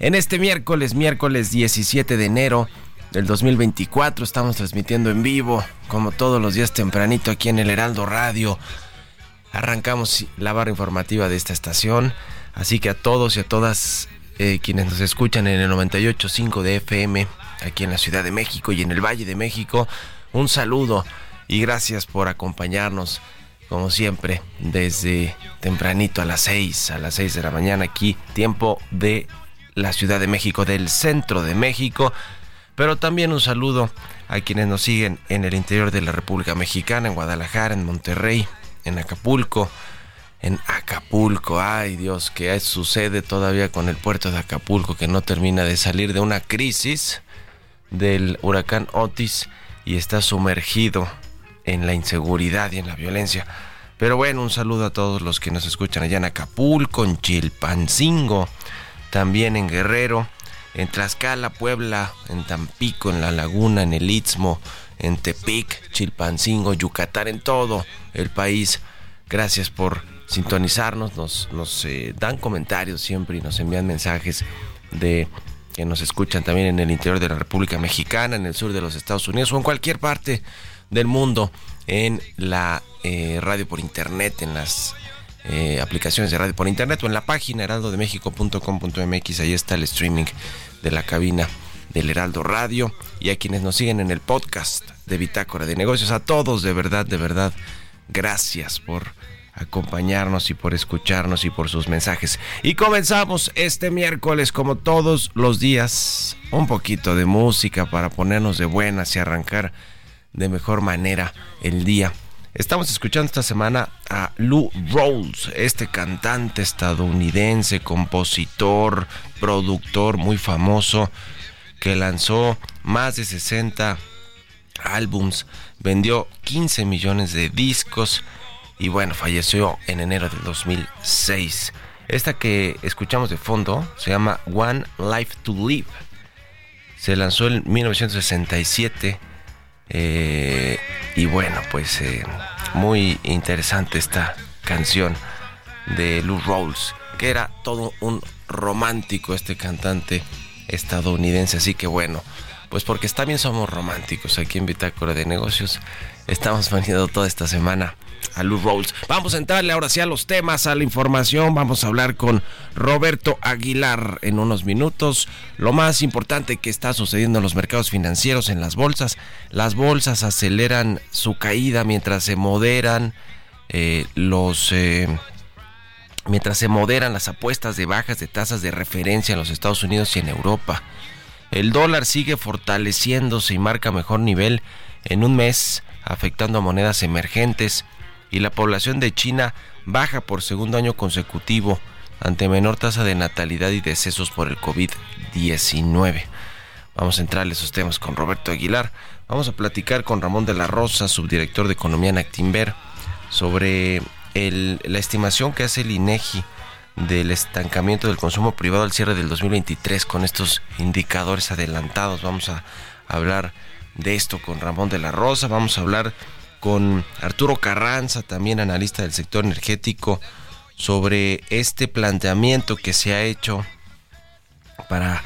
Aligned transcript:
en 0.00 0.14
este 0.14 0.38
miércoles, 0.38 0.94
miércoles 0.94 1.50
17 1.50 2.16
de 2.16 2.24
enero 2.24 2.68
del 3.12 3.26
2024. 3.26 4.24
Estamos 4.24 4.56
transmitiendo 4.56 5.10
en 5.10 5.22
vivo, 5.22 5.62
como 5.88 6.10
todos 6.10 6.40
los 6.40 6.54
días 6.54 6.72
tempranito 6.72 7.30
aquí 7.30 7.50
en 7.50 7.58
el 7.58 7.68
Heraldo 7.68 8.06
Radio. 8.06 8.58
Arrancamos 9.52 10.24
la 10.38 10.54
barra 10.54 10.70
informativa 10.70 11.28
de 11.28 11.36
esta 11.36 11.52
estación. 11.52 12.14
Así 12.54 12.80
que 12.80 12.88
a 12.88 12.94
todos 12.94 13.36
y 13.36 13.40
a 13.40 13.44
todas 13.44 14.08
eh, 14.38 14.58
quienes 14.62 14.86
nos 14.86 15.00
escuchan 15.00 15.46
en 15.46 15.60
el 15.60 15.70
98.5 15.70 16.62
de 16.62 16.76
FM, 16.76 17.26
aquí 17.62 17.84
en 17.84 17.90
la 17.90 17.98
Ciudad 17.98 18.24
de 18.24 18.32
México 18.32 18.72
y 18.72 18.80
en 18.80 18.90
el 18.90 19.04
Valle 19.04 19.26
de 19.26 19.36
México, 19.36 19.86
un 20.32 20.48
saludo 20.48 21.04
y 21.46 21.60
gracias 21.60 22.06
por 22.06 22.28
acompañarnos, 22.28 23.20
como 23.68 23.90
siempre, 23.90 24.40
desde 24.60 25.36
tempranito 25.60 26.22
a 26.22 26.24
las 26.24 26.40
6, 26.40 26.92
a 26.92 26.98
las 26.98 27.14
6 27.14 27.34
de 27.34 27.42
la 27.42 27.50
mañana, 27.50 27.84
aquí, 27.84 28.16
tiempo 28.34 28.80
de 28.90 29.26
la 29.74 29.92
Ciudad 29.92 30.20
de 30.20 30.26
México, 30.26 30.64
del 30.64 30.88
centro 30.88 31.42
de 31.42 31.54
México. 31.54 32.12
Pero 32.74 32.96
también 32.96 33.32
un 33.32 33.40
saludo 33.40 33.90
a 34.28 34.40
quienes 34.40 34.66
nos 34.66 34.82
siguen 34.82 35.18
en 35.28 35.44
el 35.44 35.54
interior 35.54 35.90
de 35.90 36.00
la 36.00 36.12
República 36.12 36.54
Mexicana, 36.54 37.08
en 37.08 37.14
Guadalajara, 37.14 37.74
en 37.74 37.84
Monterrey, 37.84 38.46
en 38.84 38.98
Acapulco, 38.98 39.70
en 40.40 40.58
Acapulco. 40.66 41.60
Ay 41.60 41.96
Dios, 41.96 42.30
¿qué 42.30 42.58
sucede 42.60 43.22
todavía 43.22 43.70
con 43.70 43.88
el 43.88 43.96
puerto 43.96 44.30
de 44.30 44.38
Acapulco 44.38 44.96
que 44.96 45.08
no 45.08 45.20
termina 45.20 45.64
de 45.64 45.76
salir 45.76 46.12
de 46.12 46.20
una 46.20 46.40
crisis 46.40 47.22
del 47.90 48.38
huracán 48.42 48.88
Otis 48.92 49.48
y 49.84 49.96
está 49.96 50.22
sumergido 50.22 51.08
en 51.64 51.86
la 51.86 51.94
inseguridad 51.94 52.72
y 52.72 52.78
en 52.78 52.86
la 52.86 52.96
violencia. 52.96 53.46
Pero 53.98 54.16
bueno, 54.16 54.42
un 54.42 54.50
saludo 54.50 54.86
a 54.86 54.90
todos 54.90 55.20
los 55.20 55.40
que 55.40 55.50
nos 55.50 55.66
escuchan 55.66 56.02
allá 56.02 56.16
en 56.16 56.24
Acapulco, 56.24 57.04
en 57.04 57.18
Chilpancingo, 57.18 58.48
también 59.10 59.56
en 59.56 59.68
Guerrero, 59.68 60.28
en 60.74 60.88
Tlaxcala, 60.88 61.50
Puebla, 61.50 62.12
en 62.28 62.44
Tampico, 62.44 63.10
en 63.10 63.20
La 63.20 63.32
Laguna, 63.32 63.82
en 63.82 63.92
el 63.92 64.10
Istmo, 64.10 64.60
en 64.98 65.16
Tepic, 65.16 65.90
Chilpancingo, 65.90 66.74
Yucatán, 66.74 67.28
en 67.28 67.40
todo 67.40 67.84
el 68.14 68.30
país. 68.30 68.80
Gracias 69.28 69.70
por 69.70 70.02
sintonizarnos, 70.26 71.16
nos, 71.52 71.84
eh, 71.84 72.14
dan 72.16 72.36
comentarios 72.36 73.00
siempre 73.00 73.38
y 73.38 73.40
nos 73.40 73.58
envían 73.58 73.86
mensajes 73.86 74.44
de 74.92 75.26
que 75.74 75.84
nos 75.84 76.02
escuchan 76.02 76.44
también 76.44 76.68
en 76.68 76.78
el 76.78 76.90
interior 76.90 77.18
de 77.18 77.28
la 77.28 77.36
República 77.36 77.78
Mexicana, 77.78 78.36
en 78.36 78.46
el 78.46 78.54
sur 78.54 78.72
de 78.72 78.80
los 78.80 78.94
Estados 78.94 79.26
Unidos 79.28 79.52
o 79.52 79.56
en 79.56 79.62
cualquier 79.62 79.98
parte 79.98 80.42
del 80.90 81.06
mundo 81.06 81.50
en 81.86 82.20
la 82.36 82.82
eh, 83.02 83.38
radio 83.40 83.66
por 83.66 83.80
internet, 83.80 84.42
en 84.42 84.54
las 84.54 84.94
eh, 85.44 85.80
aplicaciones 85.80 86.30
de 86.30 86.38
radio 86.38 86.54
por 86.54 86.68
internet 86.68 87.02
o 87.02 87.06
en 87.06 87.14
la 87.14 87.24
página 87.24 87.64
heraldodemexico.com.mx. 87.64 89.40
Ahí 89.40 89.52
está 89.52 89.74
el 89.74 89.82
streaming 89.84 90.26
de 90.82 90.90
la 90.90 91.02
cabina 91.02 91.48
del 91.92 92.10
Heraldo 92.10 92.42
Radio 92.42 92.92
y 93.18 93.30
a 93.30 93.36
quienes 93.36 93.62
nos 93.62 93.76
siguen 93.76 94.00
en 94.00 94.10
el 94.10 94.20
podcast 94.20 94.88
de 95.06 95.18
Bitácora 95.18 95.66
de 95.66 95.76
Negocios. 95.76 96.10
A 96.10 96.20
todos, 96.20 96.62
de 96.62 96.72
verdad, 96.72 97.06
de 97.06 97.16
verdad, 97.16 97.52
gracias 98.08 98.80
por 98.80 99.14
acompañarnos 99.54 100.50
y 100.50 100.54
por 100.54 100.74
escucharnos 100.74 101.44
y 101.44 101.50
por 101.50 101.68
sus 101.68 101.88
mensajes. 101.88 102.38
Y 102.62 102.74
comenzamos 102.74 103.50
este 103.54 103.90
miércoles, 103.90 104.52
como 104.52 104.76
todos 104.76 105.30
los 105.34 105.58
días, 105.58 106.36
un 106.50 106.66
poquito 106.66 107.14
de 107.14 107.26
música 107.26 107.86
para 107.86 108.10
ponernos 108.10 108.58
de 108.58 108.66
buenas 108.66 109.14
y 109.16 109.18
arrancar 109.18 109.72
de 110.32 110.48
mejor 110.48 110.80
manera 110.80 111.34
el 111.62 111.84
día. 111.84 112.12
Estamos 112.52 112.90
escuchando 112.90 113.26
esta 113.26 113.44
semana 113.44 113.90
a 114.08 114.32
Lou 114.36 114.72
Rawls, 114.92 115.52
este 115.54 115.86
cantante 115.86 116.62
estadounidense, 116.62 117.78
compositor, 117.78 119.06
productor 119.38 120.16
muy 120.16 120.36
famoso, 120.36 121.12
que 121.78 121.94
lanzó 121.94 122.58
más 122.82 123.14
de 123.14 123.24
60 123.24 123.98
álbums, 124.82 125.46
vendió 125.78 126.26
15 126.42 126.84
millones 126.86 127.32
de 127.32 127.50
discos 127.50 128.24
y 128.80 128.88
bueno, 128.88 129.14
falleció 129.14 129.78
en 129.86 130.00
enero 130.00 130.28
del 130.28 130.42
2006. 130.42 131.72
Esta 132.08 132.32
que 132.32 132.76
escuchamos 132.82 133.30
de 133.30 133.36
fondo 133.36 133.88
se 133.96 134.10
llama 134.10 134.40
One 134.52 134.82
Life 134.98 135.36
to 135.44 135.52
Live. 135.52 135.86
Se 136.98 137.14
lanzó 137.14 137.46
en 137.46 137.62
1967 137.64 139.29
eh, 139.90 140.78
y 141.16 141.26
bueno, 141.26 141.60
pues 141.70 142.00
eh, 142.00 142.22
muy 142.74 143.18
interesante 143.24 143.98
esta 143.98 144.34
canción 144.62 145.14
de 145.96 146.22
Lou 146.22 146.38
Rawls, 146.40 146.94
que 147.18 147.28
era 147.28 147.50
todo 147.64 147.92
un 148.00 148.22
romántico 148.48 149.34
este 149.34 149.56
cantante 149.56 150.22
estadounidense. 150.68 151.56
Así 151.56 151.74
que 151.74 151.86
bueno, 151.86 152.22
pues 152.68 152.84
porque 152.84 153.08
también 153.08 153.38
somos 153.38 153.68
románticos 153.68 154.38
aquí 154.38 154.58
en 154.58 154.66
Bitácora 154.66 155.12
de 155.12 155.26
Negocios. 155.26 155.80
Estamos 156.26 156.70
veniendo 156.72 157.08
toda 157.08 157.26
esta 157.26 157.46
semana 157.48 157.96
a 158.34 158.42
Lou 158.42 158.58
Rawls. 158.58 158.94
Vamos 159.08 159.34
a 159.34 159.38
entrarle 159.38 159.72
ahora 159.72 159.88
sí 159.88 160.00
a 160.00 160.06
los 160.06 160.26
temas, 160.26 160.66
a 160.66 160.74
la 160.74 160.84
información. 160.84 161.54
Vamos 161.54 161.84
a 161.84 161.88
hablar 161.88 162.16
con 162.16 162.42
Roberto 162.74 163.38
Aguilar 163.42 164.18
en 164.22 164.38
unos 164.38 164.64
minutos. 164.64 165.28
Lo 165.56 165.72
más 165.72 166.02
importante 166.02 166.56
que 166.56 166.70
está 166.70 166.92
sucediendo 166.92 167.38
en 167.38 167.42
los 167.42 167.54
mercados 167.54 167.90
financieros, 167.90 168.48
en 168.48 168.60
las 168.60 168.76
bolsas. 168.76 169.18
Las 169.50 169.74
bolsas 169.74 170.22
aceleran 170.22 171.00
su 171.10 171.36
caída 171.36 171.84
mientras 171.84 172.24
se 172.24 172.36
moderan 172.36 173.14
eh, 173.68 174.06
los... 174.14 174.72
Eh, 174.72 175.08
mientras 176.26 176.58
se 176.58 176.68
moderan 176.68 177.12
las 177.12 177.28
apuestas 177.28 177.76
de 177.76 177.86
bajas 177.86 178.18
de 178.18 178.28
tasas 178.28 178.62
de 178.62 178.70
referencia 178.70 179.32
en 179.32 179.38
los 179.38 179.50
Estados 179.50 179.82
Unidos 179.82 180.14
y 180.16 180.20
en 180.20 180.28
Europa. 180.28 180.82
El 181.50 181.72
dólar 181.72 182.06
sigue 182.06 182.36
fortaleciéndose 182.36 183.54
y 183.54 183.58
marca 183.58 183.90
mejor 183.90 184.20
nivel 184.20 184.62
en 185.04 185.24
un 185.24 185.34
mes, 185.34 185.82
afectando 186.04 186.58
a 186.58 186.62
monedas 186.62 187.02
emergentes, 187.02 187.84
y 188.30 188.40
la 188.40 188.50
población 188.50 189.00
de 189.00 189.12
China 189.12 189.54
baja 189.86 190.20
por 190.20 190.42
segundo 190.42 190.78
año 190.78 190.94
consecutivo 190.94 191.80
ante 192.20 192.48
menor 192.48 192.76
tasa 192.76 193.02
de 193.04 193.14
natalidad 193.14 193.70
y 193.70 193.80
decesos 193.80 194.30
por 194.30 194.48
el 194.48 194.58
COVID-19. 194.58 196.24
Vamos 196.94 197.18
a 197.18 197.22
entrar 197.22 197.46
a 197.46 197.50
esos 197.50 197.72
temas 197.72 197.98
con 197.98 198.16
Roberto 198.16 198.52
Aguilar. 198.52 198.92
Vamos 199.26 199.48
a 199.48 199.52
platicar 199.52 200.04
con 200.04 200.20
Ramón 200.20 200.44
de 200.44 200.54
la 200.54 200.66
Rosa, 200.66 201.08
subdirector 201.08 201.66
de 201.66 201.72
Economía 201.72 202.10
en 202.10 202.18
Actimber, 202.18 202.74
sobre 203.30 204.02
la 204.34 204.98
estimación 204.98 205.52
que 205.52 205.64
hace 205.64 205.80
el 205.80 205.90
INEGI 205.90 206.44
del 206.96 207.30
estancamiento 207.30 208.08
del 208.08 208.16
consumo 208.16 208.52
privado 208.52 208.82
al 208.82 208.92
cierre 208.92 209.14
del 209.14 209.28
2023 209.28 210.04
con 210.04 210.24
estos 210.24 210.60
indicadores 210.78 211.50
adelantados. 211.50 212.22
Vamos 212.22 212.48
a 212.48 212.64
hablar 213.08 213.52
de 213.94 214.14
esto 214.14 214.40
con 214.40 214.60
Ramón 214.60 214.88
de 214.88 214.98
la 214.98 215.10
Rosa, 215.10 215.48
vamos 215.48 215.78
a 215.78 215.80
hablar 215.80 216.12
con 216.60 217.04
Arturo 217.20 217.56
Carranza, 217.56 218.22
también 218.22 218.60
analista 218.60 219.02
del 219.02 219.12
sector 219.12 219.44
energético, 219.44 220.20
sobre 220.76 221.42
este 221.50 221.88
planteamiento 221.88 222.76
que 222.76 222.92
se 222.92 223.14
ha 223.14 223.22
hecho 223.22 223.64
para 224.88 225.22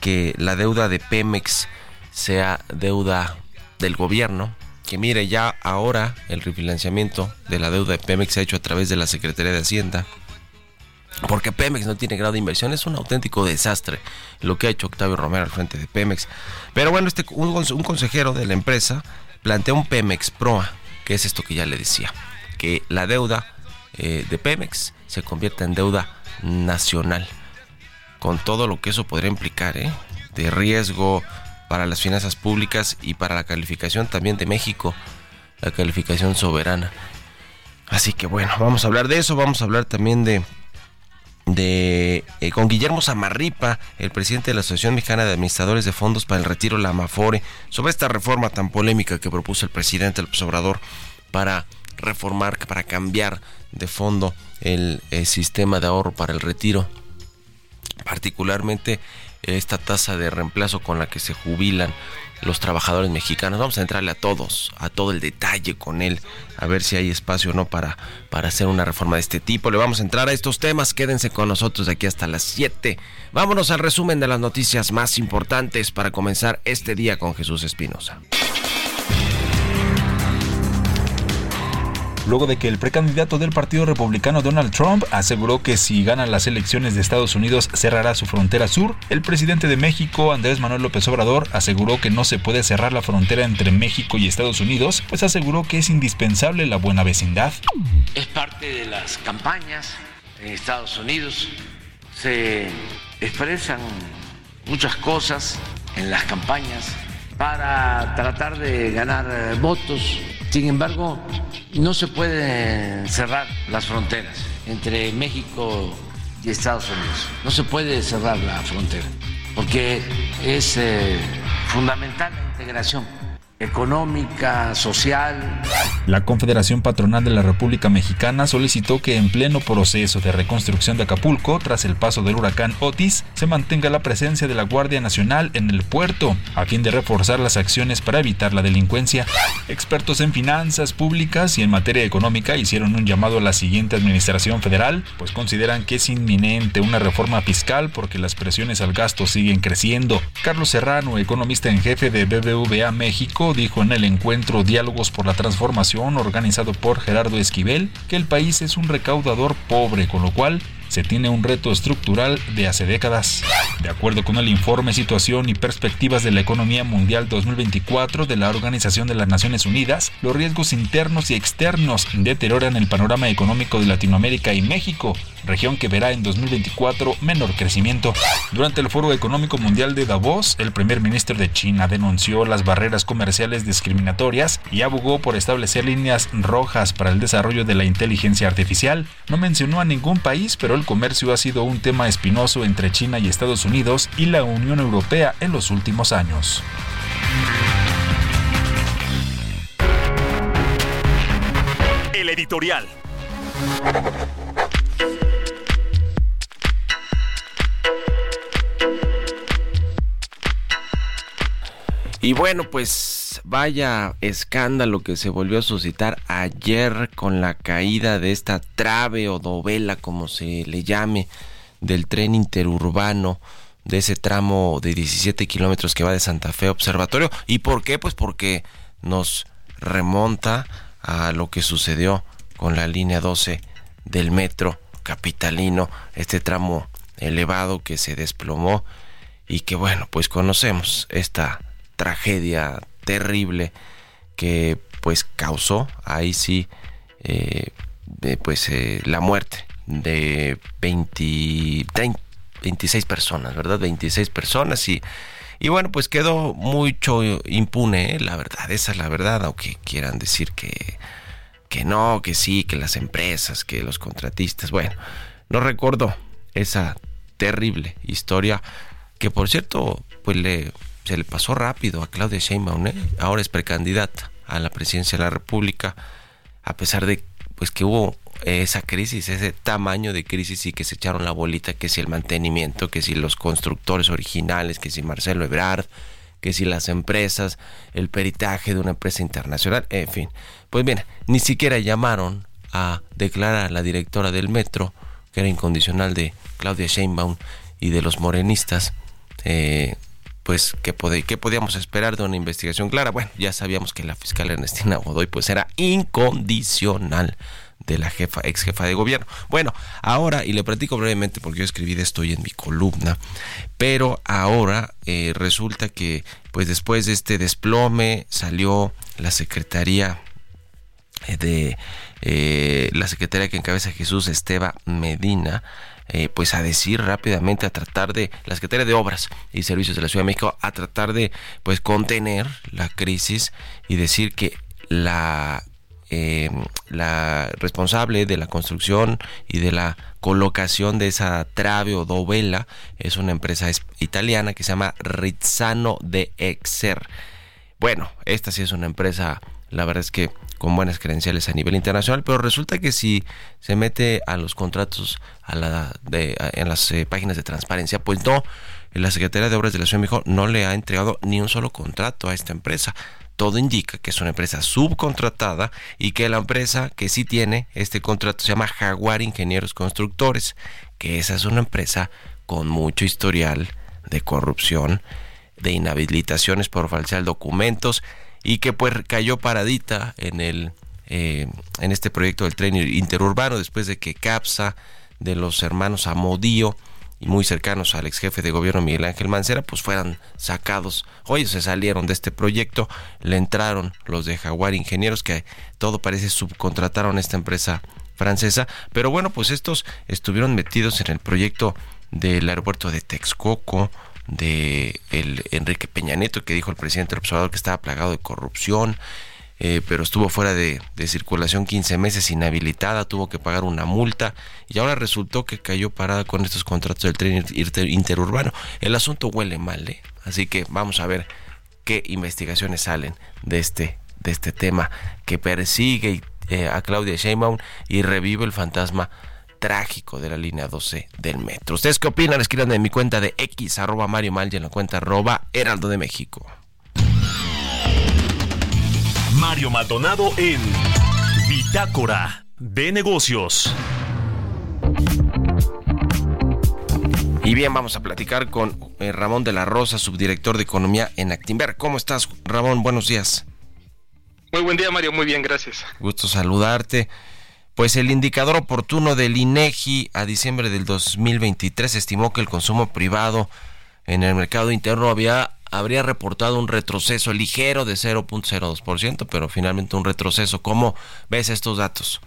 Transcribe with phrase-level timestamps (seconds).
[0.00, 1.68] que la deuda de Pemex
[2.10, 3.36] sea deuda
[3.78, 4.54] del gobierno,
[4.86, 8.62] que mire ya ahora el refinanciamiento de la deuda de Pemex se ha hecho a
[8.62, 10.06] través de la Secretaría de Hacienda
[11.26, 12.72] porque Pemex no tiene grado de inversión.
[12.72, 13.98] Es un auténtico desastre
[14.40, 16.28] lo que ha hecho Octavio Romero al frente de Pemex.
[16.74, 19.02] Pero bueno, este, un, consejero de la empresa
[19.48, 20.70] plantea un Pemex Proa,
[21.06, 22.12] que es esto que ya le decía,
[22.58, 23.46] que la deuda
[23.96, 26.06] eh, de Pemex se convierta en deuda
[26.42, 27.26] nacional,
[28.18, 29.90] con todo lo que eso podría implicar, ¿eh?
[30.34, 31.22] de riesgo
[31.70, 34.94] para las finanzas públicas y para la calificación también de México,
[35.62, 36.92] la calificación soberana.
[37.86, 40.42] Así que bueno, vamos a hablar de eso, vamos a hablar también de
[41.54, 46.26] de eh, con Guillermo Zamarripa, el presidente de la Asociación Mexicana de Administradores de Fondos
[46.26, 50.42] para el Retiro, la Amafore, sobre esta reforma tan polémica que propuso el presidente López
[50.42, 50.80] Obrador
[51.30, 51.66] para
[51.96, 53.40] reformar, para cambiar
[53.72, 56.88] de fondo el, el sistema de ahorro para el retiro,
[58.04, 59.00] particularmente
[59.42, 61.94] esta tasa de reemplazo con la que se jubilan
[62.42, 63.58] los trabajadores mexicanos.
[63.58, 66.20] Vamos a entrarle a todos, a todo el detalle con él,
[66.56, 67.96] a ver si hay espacio o no para,
[68.30, 69.70] para hacer una reforma de este tipo.
[69.70, 72.98] Le vamos a entrar a estos temas, quédense con nosotros de aquí hasta las 7.
[73.32, 78.20] Vámonos al resumen de las noticias más importantes para comenzar este día con Jesús Espinosa.
[82.28, 86.46] Luego de que el precandidato del Partido Republicano Donald Trump aseguró que si gana las
[86.46, 91.08] elecciones de Estados Unidos cerrará su frontera sur, el presidente de México, Andrés Manuel López
[91.08, 95.22] Obrador, aseguró que no se puede cerrar la frontera entre México y Estados Unidos, pues
[95.22, 97.52] aseguró que es indispensable la buena vecindad.
[98.14, 99.94] Es parte de las campañas
[100.42, 101.48] en Estados Unidos,
[102.14, 102.68] se
[103.20, 103.80] expresan
[104.66, 105.58] muchas cosas
[105.96, 106.94] en las campañas
[107.38, 110.20] para tratar de ganar votos
[110.50, 111.18] sin embargo,
[111.74, 115.94] no se pueden cerrar las fronteras entre México
[116.42, 117.26] y Estados Unidos.
[117.44, 119.04] No se puede cerrar la frontera
[119.54, 120.00] porque
[120.42, 121.18] es eh,
[121.68, 123.04] fundamental la integración
[123.60, 125.62] económica, social.
[126.06, 131.02] La Confederación Patronal de la República Mexicana solicitó que en pleno proceso de reconstrucción de
[131.02, 135.50] Acapulco, tras el paso del huracán Otis, se mantenga la presencia de la Guardia Nacional
[135.54, 139.26] en el puerto, a fin de reforzar las acciones para evitar la delincuencia.
[139.68, 144.62] Expertos en finanzas públicas y en materia económica hicieron un llamado a la siguiente administración
[144.62, 149.60] federal, pues consideran que es inminente una reforma fiscal porque las presiones al gasto siguen
[149.60, 150.22] creciendo.
[150.42, 155.34] Carlos Serrano, economista en jefe de BBVA México, dijo en el encuentro Diálogos por la
[155.34, 160.60] Transformación organizado por Gerardo Esquivel que el país es un recaudador pobre, con lo cual
[160.88, 163.42] se tiene un reto estructural de hace décadas.
[163.82, 168.48] De acuerdo con el informe Situación y Perspectivas de la Economía Mundial 2024 de la
[168.48, 173.86] Organización de las Naciones Unidas, los riesgos internos y externos deterioran el panorama económico de
[173.86, 175.14] Latinoamérica y México,
[175.44, 178.12] región que verá en 2024 menor crecimiento.
[178.52, 183.04] Durante el Foro Económico Mundial de Davos, el primer ministro de China denunció las barreras
[183.04, 189.06] comerciales discriminatorias y abogó por establecer líneas rojas para el desarrollo de la inteligencia artificial.
[189.28, 193.18] No mencionó a ningún país, pero el comercio ha sido un tema espinoso entre China
[193.18, 196.62] y Estados Unidos y la Unión Europea en los últimos años.
[202.14, 202.86] El editorial.
[212.20, 218.32] Y bueno, pues vaya escándalo que se volvió a suscitar ayer con la caída de
[218.32, 221.28] esta trave o dovela, como se le llame,
[221.80, 223.40] del tren interurbano
[223.84, 227.30] de ese tramo de 17 kilómetros que va de Santa Fe Observatorio.
[227.46, 227.98] ¿Y por qué?
[227.98, 228.62] Pues porque
[229.00, 229.46] nos
[229.78, 230.66] remonta
[231.00, 232.24] a lo que sucedió
[232.56, 233.60] con la línea 12
[234.04, 236.86] del metro capitalino, este tramo
[237.16, 238.84] elevado que se desplomó
[239.46, 241.60] y que bueno, pues conocemos esta
[241.96, 243.72] tragedia terrible
[244.36, 246.68] que pues causó ahí sí
[247.24, 247.68] eh,
[248.42, 251.86] pues eh, la muerte de 20,
[252.62, 253.78] 26 personas, ¿verdad?
[253.78, 255.00] 26 personas y,
[255.58, 258.20] y bueno, pues quedó mucho impune, ¿eh?
[258.20, 260.98] la verdad, esa es la verdad, aunque quieran decir que,
[261.70, 264.92] que no, que sí, que las empresas, que los contratistas, bueno,
[265.48, 266.14] no recuerdo
[266.52, 266.94] esa
[267.38, 268.62] terrible historia
[269.18, 270.72] que por cierto, pues le
[271.08, 272.94] se le pasó rápido a Claudia Sheinbaum, ¿eh?
[273.18, 275.96] ahora es precandidata a la presidencia de la República,
[276.62, 277.24] a pesar de
[277.54, 281.74] pues que hubo esa crisis, ese tamaño de crisis y que se echaron la bolita,
[281.74, 285.86] que si el mantenimiento, que si los constructores originales, que si Marcelo Ebrard,
[286.40, 287.58] que si las empresas,
[287.94, 290.28] el peritaje de una empresa internacional, en fin.
[290.70, 294.92] Pues bien, ni siquiera llamaron a declarar a la directora del metro,
[295.32, 297.36] que era incondicional de Claudia Sheinbaum
[297.80, 298.92] y de los morenistas,
[299.44, 299.96] eh,
[300.48, 300.94] pues ¿qué,
[301.26, 303.10] ¿qué podíamos esperar de una investigación clara?
[303.10, 307.36] Bueno, ya sabíamos que la fiscal Ernestina Godoy pues era incondicional
[307.86, 309.26] de la jefa, ex jefa de gobierno.
[309.50, 313.18] Bueno, ahora, y le platico brevemente porque yo escribí de esto hoy en mi columna,
[313.76, 320.18] pero ahora eh, resulta que, pues después de este desplome, salió la Secretaría
[321.26, 321.76] eh, de
[322.22, 325.62] eh, la Secretaría que encabeza Jesús Esteba Medina,
[326.34, 330.08] pues a decir rápidamente, a tratar de, la Secretaría de Obras y Servicios de la
[330.08, 333.52] Ciudad de México, a tratar de pues contener la crisis
[333.88, 334.56] y decir que
[334.88, 335.62] la
[336.10, 336.48] eh,
[336.88, 342.66] la responsable de la construcción y de la colocación de esa trave o dovela
[342.98, 347.06] es una empresa italiana que se llama Rizzano de Exer.
[347.78, 351.74] Bueno, esta sí es una empresa, la verdad es que con buenas credenciales a nivel
[351.74, 353.24] internacional, pero resulta que si
[353.60, 358.24] se mete a los contratos a la de, en las eh, páginas de transparencia, pues
[358.24, 358.42] no,
[358.92, 361.70] la Secretaría de Obras de la Ciudad de no le ha entregado ni un solo
[361.70, 362.94] contrato a esta empresa.
[363.36, 368.00] Todo indica que es una empresa subcontratada y que la empresa que sí tiene este
[368.00, 370.56] contrato se llama Jaguar Ingenieros Constructores,
[370.98, 372.10] que esa es una empresa
[372.46, 373.68] con mucho historial
[374.10, 375.02] de corrupción,
[375.56, 378.02] de inhabilitaciones por falsear documentos
[378.42, 380.72] y que pues cayó paradita en el
[381.10, 381.48] eh,
[381.80, 384.76] en este proyecto del tren interurbano después de que CAPSA
[385.20, 386.76] de los hermanos Amodío
[387.20, 391.04] y muy cercanos al ex jefe de gobierno Miguel Ángel Mancera, pues fueran sacados.
[391.24, 392.88] Hoy se salieron de este proyecto,
[393.22, 395.44] le entraron los de Jaguar Ingenieros, que
[395.78, 397.82] todo parece subcontrataron a esta empresa
[398.14, 401.74] francesa, pero bueno, pues estos estuvieron metidos en el proyecto
[402.10, 403.90] del aeropuerto de Texcoco,
[404.28, 408.18] de el Enrique Peña Nieto, que dijo el presidente del observador que estaba plagado de
[408.18, 408.96] corrupción,
[409.60, 414.34] eh, pero estuvo fuera de, circulación 15 meses inhabilitada, tuvo que pagar una multa
[414.68, 417.44] y ahora resultó que cayó parada con estos contratos del tren
[417.88, 418.52] interurbano.
[418.80, 420.00] El asunto huele mal, ¿eh?
[420.24, 421.26] así que vamos a ver
[421.82, 424.90] qué investigaciones salen de este, de este tema
[425.24, 427.58] que persigue eh, a Claudia Sheinbaum
[427.88, 429.10] y revive el fantasma
[429.58, 431.74] trágico de la línea 12 del metro.
[431.74, 432.40] ¿Ustedes qué opinan?
[432.40, 435.88] Escriban en mi cuenta de X, arroba Mario Mal y en la cuenta arroba Heraldo
[435.88, 436.46] de México.
[439.34, 440.60] Mario Maldonado en
[441.48, 443.72] Bitácora de Negocios.
[447.44, 451.32] Y bien, vamos a platicar con eh, Ramón de la Rosa, subdirector de Economía en
[451.32, 451.76] Actimber.
[451.76, 452.82] ¿Cómo estás, Ramón?
[452.82, 453.46] Buenos días.
[454.52, 455.12] Muy buen día, Mario.
[455.12, 455.84] Muy bien, gracias.
[455.98, 457.08] Gusto saludarte.
[457.78, 463.48] Pues el indicador oportuno del INEGI a diciembre del 2023 estimó que el consumo privado
[464.04, 470.04] en el mercado interno había habría reportado un retroceso ligero de 0.02%, pero finalmente un
[470.04, 470.60] retroceso.
[470.60, 470.96] ¿Cómo
[471.30, 472.20] ves estos datos?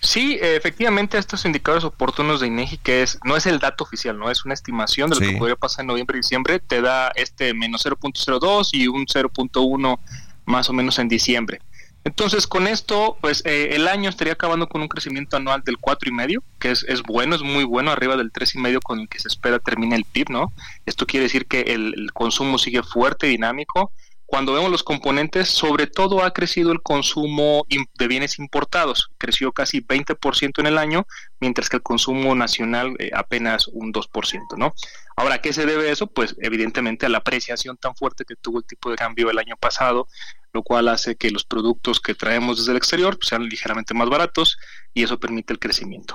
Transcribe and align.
Sí, 0.00 0.38
efectivamente 0.40 1.18
estos 1.18 1.44
indicadores 1.44 1.84
oportunos 1.84 2.40
de 2.40 2.46
INEGI, 2.46 2.78
que 2.78 3.02
es 3.02 3.18
no 3.24 3.36
es 3.36 3.44
el 3.44 3.58
dato 3.58 3.84
oficial, 3.84 4.18
no 4.18 4.30
es 4.30 4.42
una 4.46 4.54
estimación 4.54 5.10
de 5.10 5.16
lo 5.16 5.20
que 5.20 5.36
podría 5.36 5.56
pasar 5.56 5.82
en 5.82 5.88
noviembre 5.88 6.16
y 6.16 6.20
diciembre, 6.20 6.60
te 6.60 6.80
da 6.80 7.12
este 7.14 7.52
menos 7.52 7.84
0.02 7.84 8.70
y 8.72 8.88
un 8.88 9.04
0.1 9.04 9.98
más 10.46 10.70
o 10.70 10.72
menos 10.72 10.98
en 10.98 11.08
diciembre. 11.08 11.60
Entonces, 12.08 12.46
con 12.46 12.66
esto, 12.66 13.18
pues 13.20 13.42
eh, 13.44 13.72
el 13.72 13.86
año 13.86 14.08
estaría 14.08 14.32
acabando 14.32 14.66
con 14.66 14.80
un 14.80 14.88
crecimiento 14.88 15.36
anual 15.36 15.62
del 15.62 15.76
cuatro 15.76 16.08
y 16.08 16.14
medio, 16.14 16.42
que 16.58 16.70
es, 16.70 16.82
es 16.84 17.02
bueno, 17.02 17.36
es 17.36 17.42
muy 17.42 17.64
bueno, 17.64 17.90
arriba 17.90 18.16
del 18.16 18.32
tres 18.32 18.54
y 18.54 18.58
medio 18.58 18.80
con 18.80 19.00
el 19.00 19.10
que 19.10 19.18
se 19.18 19.28
espera 19.28 19.58
termine 19.58 19.94
el 19.94 20.06
PIB, 20.06 20.30
¿no? 20.30 20.50
Esto 20.86 21.04
quiere 21.04 21.24
decir 21.24 21.44
que 21.44 21.60
el, 21.60 22.10
consumo 22.14 22.56
sigue 22.56 22.82
fuerte, 22.82 23.26
dinámico. 23.26 23.92
Cuando 24.24 24.54
vemos 24.54 24.70
los 24.70 24.82
componentes, 24.82 25.50
sobre 25.50 25.86
todo 25.86 26.24
ha 26.24 26.32
crecido 26.32 26.72
el 26.72 26.80
consumo 26.80 27.66
de 27.68 28.08
bienes 28.08 28.38
importados, 28.38 29.10
creció 29.18 29.52
casi 29.52 29.82
20% 29.82 30.60
en 30.60 30.66
el 30.66 30.78
año, 30.78 31.06
mientras 31.40 31.68
que 31.68 31.76
el 31.76 31.82
consumo 31.82 32.34
nacional 32.34 32.96
eh, 33.00 33.10
apenas 33.14 33.68
un 33.68 33.92
2%, 33.92 34.56
¿no? 34.56 34.72
Ahora, 35.18 35.34
¿a 35.34 35.40
qué 35.40 35.52
se 35.52 35.66
debe 35.66 35.90
eso? 35.90 36.06
Pues 36.06 36.36
evidentemente 36.40 37.04
a 37.04 37.08
la 37.08 37.18
apreciación 37.18 37.76
tan 37.76 37.96
fuerte 37.96 38.24
que 38.24 38.36
tuvo 38.36 38.58
el 38.58 38.64
tipo 38.64 38.88
de 38.88 38.94
cambio 38.94 39.30
el 39.30 39.38
año 39.38 39.56
pasado, 39.56 40.06
lo 40.52 40.62
cual 40.62 40.86
hace 40.86 41.16
que 41.16 41.32
los 41.32 41.44
productos 41.44 41.98
que 41.98 42.14
traemos 42.14 42.58
desde 42.58 42.70
el 42.70 42.76
exterior 42.76 43.18
pues, 43.18 43.30
sean 43.30 43.48
ligeramente 43.48 43.94
más 43.94 44.08
baratos 44.08 44.58
y 44.94 45.02
eso 45.02 45.18
permite 45.18 45.52
el 45.52 45.58
crecimiento. 45.58 46.14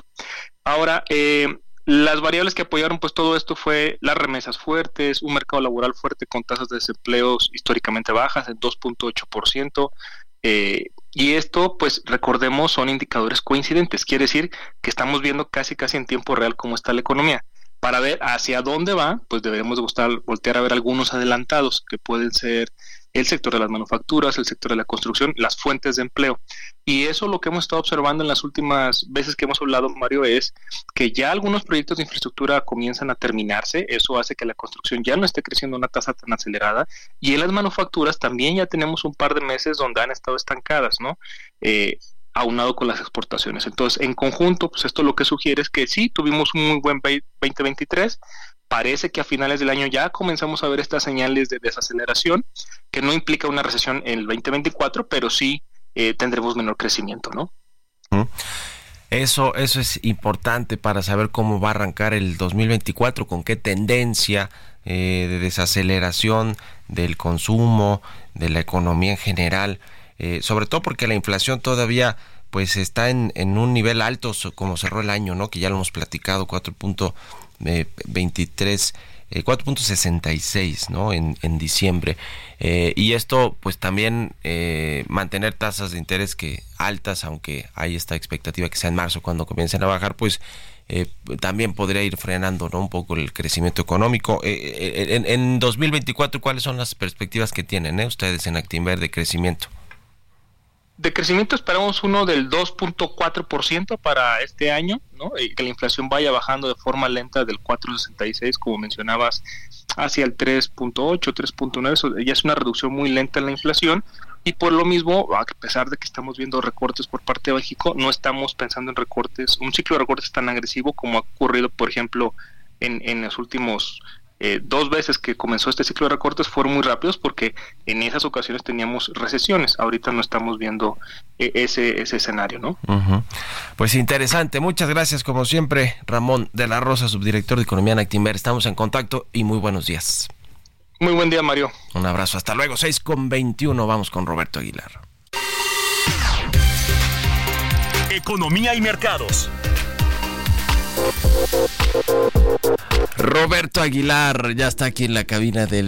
Ahora, 0.64 1.04
eh, 1.10 1.54
las 1.84 2.22
variables 2.22 2.56
que 2.56 2.62
apoyaron 2.62 2.98
pues 2.98 3.14
todo 3.14 3.36
esto 3.36 3.58
fue 3.58 3.98
las 4.00 4.16
remesas 4.16 4.58
fuertes, 4.58 5.22
un 5.22 5.34
mercado 5.34 5.62
laboral 5.62 5.94
fuerte 5.96 6.26
con 6.26 6.44
tasas 6.44 6.70
de 6.70 6.78
desempleo 6.78 7.38
históricamente 7.52 8.14
bajas, 8.14 8.48
en 8.48 8.58
2.8%, 8.58 9.92
eh, 10.44 10.92
y 11.12 11.34
esto, 11.34 11.78
pues 11.78 12.02
recordemos, 12.06 12.72
son 12.72 12.88
indicadores 12.88 13.42
coincidentes, 13.42 14.06
quiere 14.06 14.24
decir 14.24 14.50
que 14.82 14.90
estamos 14.90 15.22
viendo 15.22 15.50
casi 15.50 15.76
casi 15.76 15.98
en 15.98 16.06
tiempo 16.06 16.36
real 16.36 16.56
cómo 16.56 16.76
está 16.76 16.94
la 16.94 17.02
economía. 17.02 17.44
Para 17.84 18.00
ver 18.00 18.18
hacia 18.22 18.62
dónde 18.62 18.94
va, 18.94 19.20
pues 19.28 19.42
debemos 19.42 19.78
voltear 20.26 20.56
a 20.56 20.62
ver 20.62 20.72
algunos 20.72 21.14
adelantados 21.14 21.84
que 21.86 21.98
pueden 21.98 22.32
ser 22.32 22.72
el 23.12 23.26
sector 23.26 23.52
de 23.52 23.60
las 23.60 23.70
manufacturas, 23.70 24.38
el 24.38 24.46
sector 24.46 24.72
de 24.72 24.78
la 24.78 24.86
construcción, 24.86 25.34
las 25.36 25.58
fuentes 25.58 25.98
de 25.98 26.04
empleo. 26.04 26.40
Y 26.86 27.08
eso 27.08 27.28
lo 27.28 27.42
que 27.42 27.50
hemos 27.50 27.66
estado 27.66 27.82
observando 27.82 28.24
en 28.24 28.30
las 28.30 28.46
últimas 28.46 29.06
veces 29.10 29.36
que 29.36 29.44
hemos 29.44 29.62
hablado, 29.62 29.90
Mario, 29.90 30.24
es 30.24 30.54
que 30.96 31.12
ya 31.12 31.30
algunos 31.30 31.66
proyectos 31.66 31.98
de 31.98 32.04
infraestructura 32.04 32.62
comienzan 32.62 33.10
a 33.10 33.16
terminarse. 33.16 33.86
Eso 33.90 34.18
hace 34.18 34.34
que 34.34 34.46
la 34.46 34.54
construcción 34.54 35.04
ya 35.04 35.18
no 35.18 35.26
esté 35.26 35.44
creciendo 35.44 35.76
a 35.76 35.80
una 35.80 35.90
tasa 35.90 36.14
tan 36.14 36.32
acelerada. 36.32 36.88
Y 37.20 37.34
en 37.34 37.42
las 37.42 37.52
manufacturas 37.52 38.18
también 38.18 38.56
ya 38.56 38.66
tenemos 38.66 39.04
un 39.04 39.14
par 39.14 39.34
de 39.36 39.42
meses 39.42 39.76
donde 39.76 40.00
han 40.00 40.12
estado 40.12 40.38
estancadas, 40.38 41.02
¿no? 41.02 41.20
Eh, 41.60 41.98
aunado 42.34 42.76
con 42.76 42.88
las 42.88 43.00
exportaciones. 43.00 43.66
Entonces, 43.68 44.02
en 44.02 44.14
conjunto, 44.14 44.70
pues 44.70 44.86
esto 44.86 45.04
lo 45.04 45.16
que 45.16 45.26
sugiere 45.26 45.62
es 45.62 45.70
que 45.70 45.88
sí, 45.88 46.10
tuvimos 46.10 46.54
un 46.56 46.68
muy 46.68 46.80
buen 46.80 47.00
2023, 47.04 48.20
parece 48.68 49.12
que 49.12 49.22
a 49.22 49.24
finales 49.24 49.60
del 49.60 49.70
año 49.70 49.86
ya 49.88 50.10
comenzamos 50.10 50.64
a 50.64 50.68
ver 50.68 50.80
estas 50.80 51.04
señales 51.04 51.50
de 51.50 51.60
desaceleración, 51.60 52.46
que 52.92 53.02
no 53.02 53.14
implica 53.14 53.48
una 53.48 53.64
recesión 53.64 54.02
en 54.06 54.20
el 54.20 54.26
2024, 54.26 55.08
pero 55.08 55.30
sí 55.30 55.62
eh, 55.96 56.16
tendremos 56.16 56.56
menor 56.56 56.76
crecimiento, 56.76 57.30
¿no? 57.32 57.52
Eso, 59.10 59.54
eso 59.54 59.80
es 59.80 60.00
importante 60.04 60.78
para 60.78 61.04
saber 61.04 61.30
cómo 61.30 61.60
va 61.60 61.70
a 61.70 61.72
arrancar 61.72 62.16
el 62.16 62.36
2024, 62.38 63.28
con 63.28 63.44
qué 63.44 63.56
tendencia 63.56 64.50
eh, 64.86 65.28
de 65.30 65.40
desaceleración 65.40 66.58
del 66.88 67.16
consumo, 67.16 68.02
de 68.34 68.50
la 68.50 68.60
economía 68.60 69.12
en 69.12 69.18
general, 69.18 69.80
eh, 70.20 70.40
sobre 70.42 70.66
todo 70.66 70.82
porque 70.82 71.08
la 71.08 71.16
inflación 71.16 71.60
todavía 71.60 72.16
pues 72.50 72.78
está 72.78 73.10
en, 73.10 73.34
en 73.36 73.58
un 73.58 73.74
nivel 73.74 74.02
alto 74.02 74.32
como 74.54 74.78
cerró 74.78 75.02
el 75.02 75.10
año, 75.10 75.36
¿no? 75.36 75.50
Que 75.50 75.60
ya 75.60 75.68
lo 75.70 75.76
hemos 75.76 75.92
platicado, 75.92 76.48
4.23 76.48 78.94
4.66 79.32 80.90
¿no? 80.90 81.12
en, 81.12 81.40
en 81.42 81.58
diciembre. 81.58 82.18
y 82.60 83.14
esto, 83.14 83.58
pues 83.60 83.80
también 83.80 84.36
mantener 85.08 85.56
tasas 85.56 85.92
de 85.92 85.98
interés 85.98 86.36
que 86.36 86.62
altas, 86.78 87.24
aunque 87.24 87.68
hay 87.74 87.96
esta 87.96 88.16
expectativa 88.16 88.70
que 88.70 88.78
sea 88.78 88.90
en 88.90 88.96
marzo 88.96 89.22
cuando 89.22 89.48
comiencen 89.48 89.82
a 89.82 89.88
bajar, 89.88 90.16
pues 90.16 90.40
eh, 90.90 91.08
también 91.40 91.74
podría 91.74 92.04
ir 92.04 92.18
frenando 92.18 92.70
un 92.74 92.90
poco 92.90 93.16
el 93.16 93.32
crecimiento 93.32 93.82
económico. 93.82 94.42
Eh, 94.44 94.52
eh, 94.54 95.16
en, 95.16 95.26
en, 95.26 95.60
2024, 95.60 96.42
¿cuáles 96.42 96.64
son 96.64 96.78
las 96.78 96.94
perspectivas 96.94 97.52
que 97.52 97.64
tienen 97.64 98.00
ustedes 98.02 98.48
en 98.48 98.58
Actinver 98.58 99.00
de 99.00 99.10
crecimiento? 99.10 99.68
De 100.98 101.12
crecimiento 101.12 101.56
esperamos 101.56 102.04
uno 102.04 102.26
del 102.26 102.50
2.4% 102.50 103.98
para 103.98 104.42
este 104.42 104.72
año, 104.72 105.02
¿no? 105.14 105.32
Y 105.40 105.56
que 105.56 105.64
la 105.64 105.70
inflación 105.70 106.08
vaya 106.08 106.32
bajando 106.32 106.68
de 106.68 106.76
forma 106.76 107.10
lenta 107.10 107.46
del 107.46 107.60
4.66, 107.60 108.60
como 108.60 108.78
mencionabas, 108.78 109.44
hacia 109.98 110.24
el 110.24 110.38
3.8, 110.38 111.20
3.9. 111.20 111.94
Eso 111.94 112.18
ya 112.20 112.34
es 112.34 112.44
una 112.44 112.56
reducción 112.56 112.94
muy 112.94 113.10
lenta 113.10 113.40
en 113.40 113.46
la 113.48 113.52
inflación 113.52 114.04
y 114.44 114.54
por 114.54 114.74
lo 114.74 114.84
mismo, 114.86 115.30
a 115.36 115.46
pesar 115.46 115.90
de 115.90 115.98
que 115.98 116.06
estamos 116.06 116.38
viendo 116.38 116.60
recortes 116.60 117.08
por 117.08 117.22
parte 117.22 117.52
de 117.52 117.56
México, 117.56 117.94
no 117.96 118.10
estamos 118.10 118.54
pensando 118.56 118.92
en 118.92 118.96
recortes, 118.96 119.58
un 119.62 119.74
ciclo 119.74 119.96
de 119.96 120.02
recortes 120.02 120.32
tan 120.32 120.50
agresivo 120.50 120.94
como 120.94 121.18
ha 121.18 121.22
ocurrido, 121.22 121.70
por 121.70 121.90
ejemplo, 121.90 122.36
en, 122.82 123.02
en 123.06 123.22
los 123.22 123.38
últimos 123.38 124.02
eh, 124.46 124.60
dos 124.62 124.90
veces 124.90 125.18
que 125.18 125.38
comenzó 125.38 125.70
este 125.70 125.86
ciclo 125.86 126.06
de 126.06 126.16
recortes 126.16 126.50
fueron 126.50 126.74
muy 126.74 126.84
rápidos 126.84 127.18
porque 127.18 127.56
en 127.86 128.04
esas 128.04 128.26
ocasiones 128.26 128.62
teníamos 128.62 129.10
recesiones. 129.16 129.80
Ahorita 129.80 130.12
no 130.12 130.20
estamos 130.20 130.58
viendo 130.58 130.98
eh, 131.40 131.54
ese, 131.56 132.02
ese 132.02 132.18
escenario, 132.18 132.60
¿no? 132.60 132.78
Pues 133.78 133.96
interesante. 133.96 134.60
Muchas 134.60 134.90
gracias, 134.90 135.24
como 135.24 135.46
siempre, 135.46 135.96
Ramón 136.06 136.50
de 136.52 136.68
la 136.68 136.82
Rosa, 136.82 137.08
subdirector 137.08 137.58
de 137.58 137.64
Economía 137.64 137.94
en 137.94 138.00
Actimber. 138.00 138.36
Estamos 138.36 138.66
en 138.66 138.76
contacto 138.76 139.28
y 139.32 139.46
muy 139.46 139.60
buenos 139.60 139.86
días. 139.86 140.28
Muy 141.00 141.14
buen 141.14 141.30
día, 141.30 141.42
Mario. 141.42 141.72
Un 141.94 142.06
abrazo. 142.06 142.36
Hasta 142.36 142.54
luego. 142.54 142.76
6 142.76 143.00
con 143.00 143.30
21. 143.30 143.88
Vamos 143.88 144.12
con 144.12 144.26
Roberto 144.26 144.60
Aguilar. 144.60 145.00
Economía 148.10 148.76
y 148.76 148.82
mercados. 148.82 149.50
Roberto 153.18 153.82
Aguilar 153.82 154.56
ya 154.56 154.68
está 154.68 154.86
aquí 154.86 155.06
en 155.06 155.14
la 155.14 155.24
cabina 155.24 155.66
del, 155.66 155.86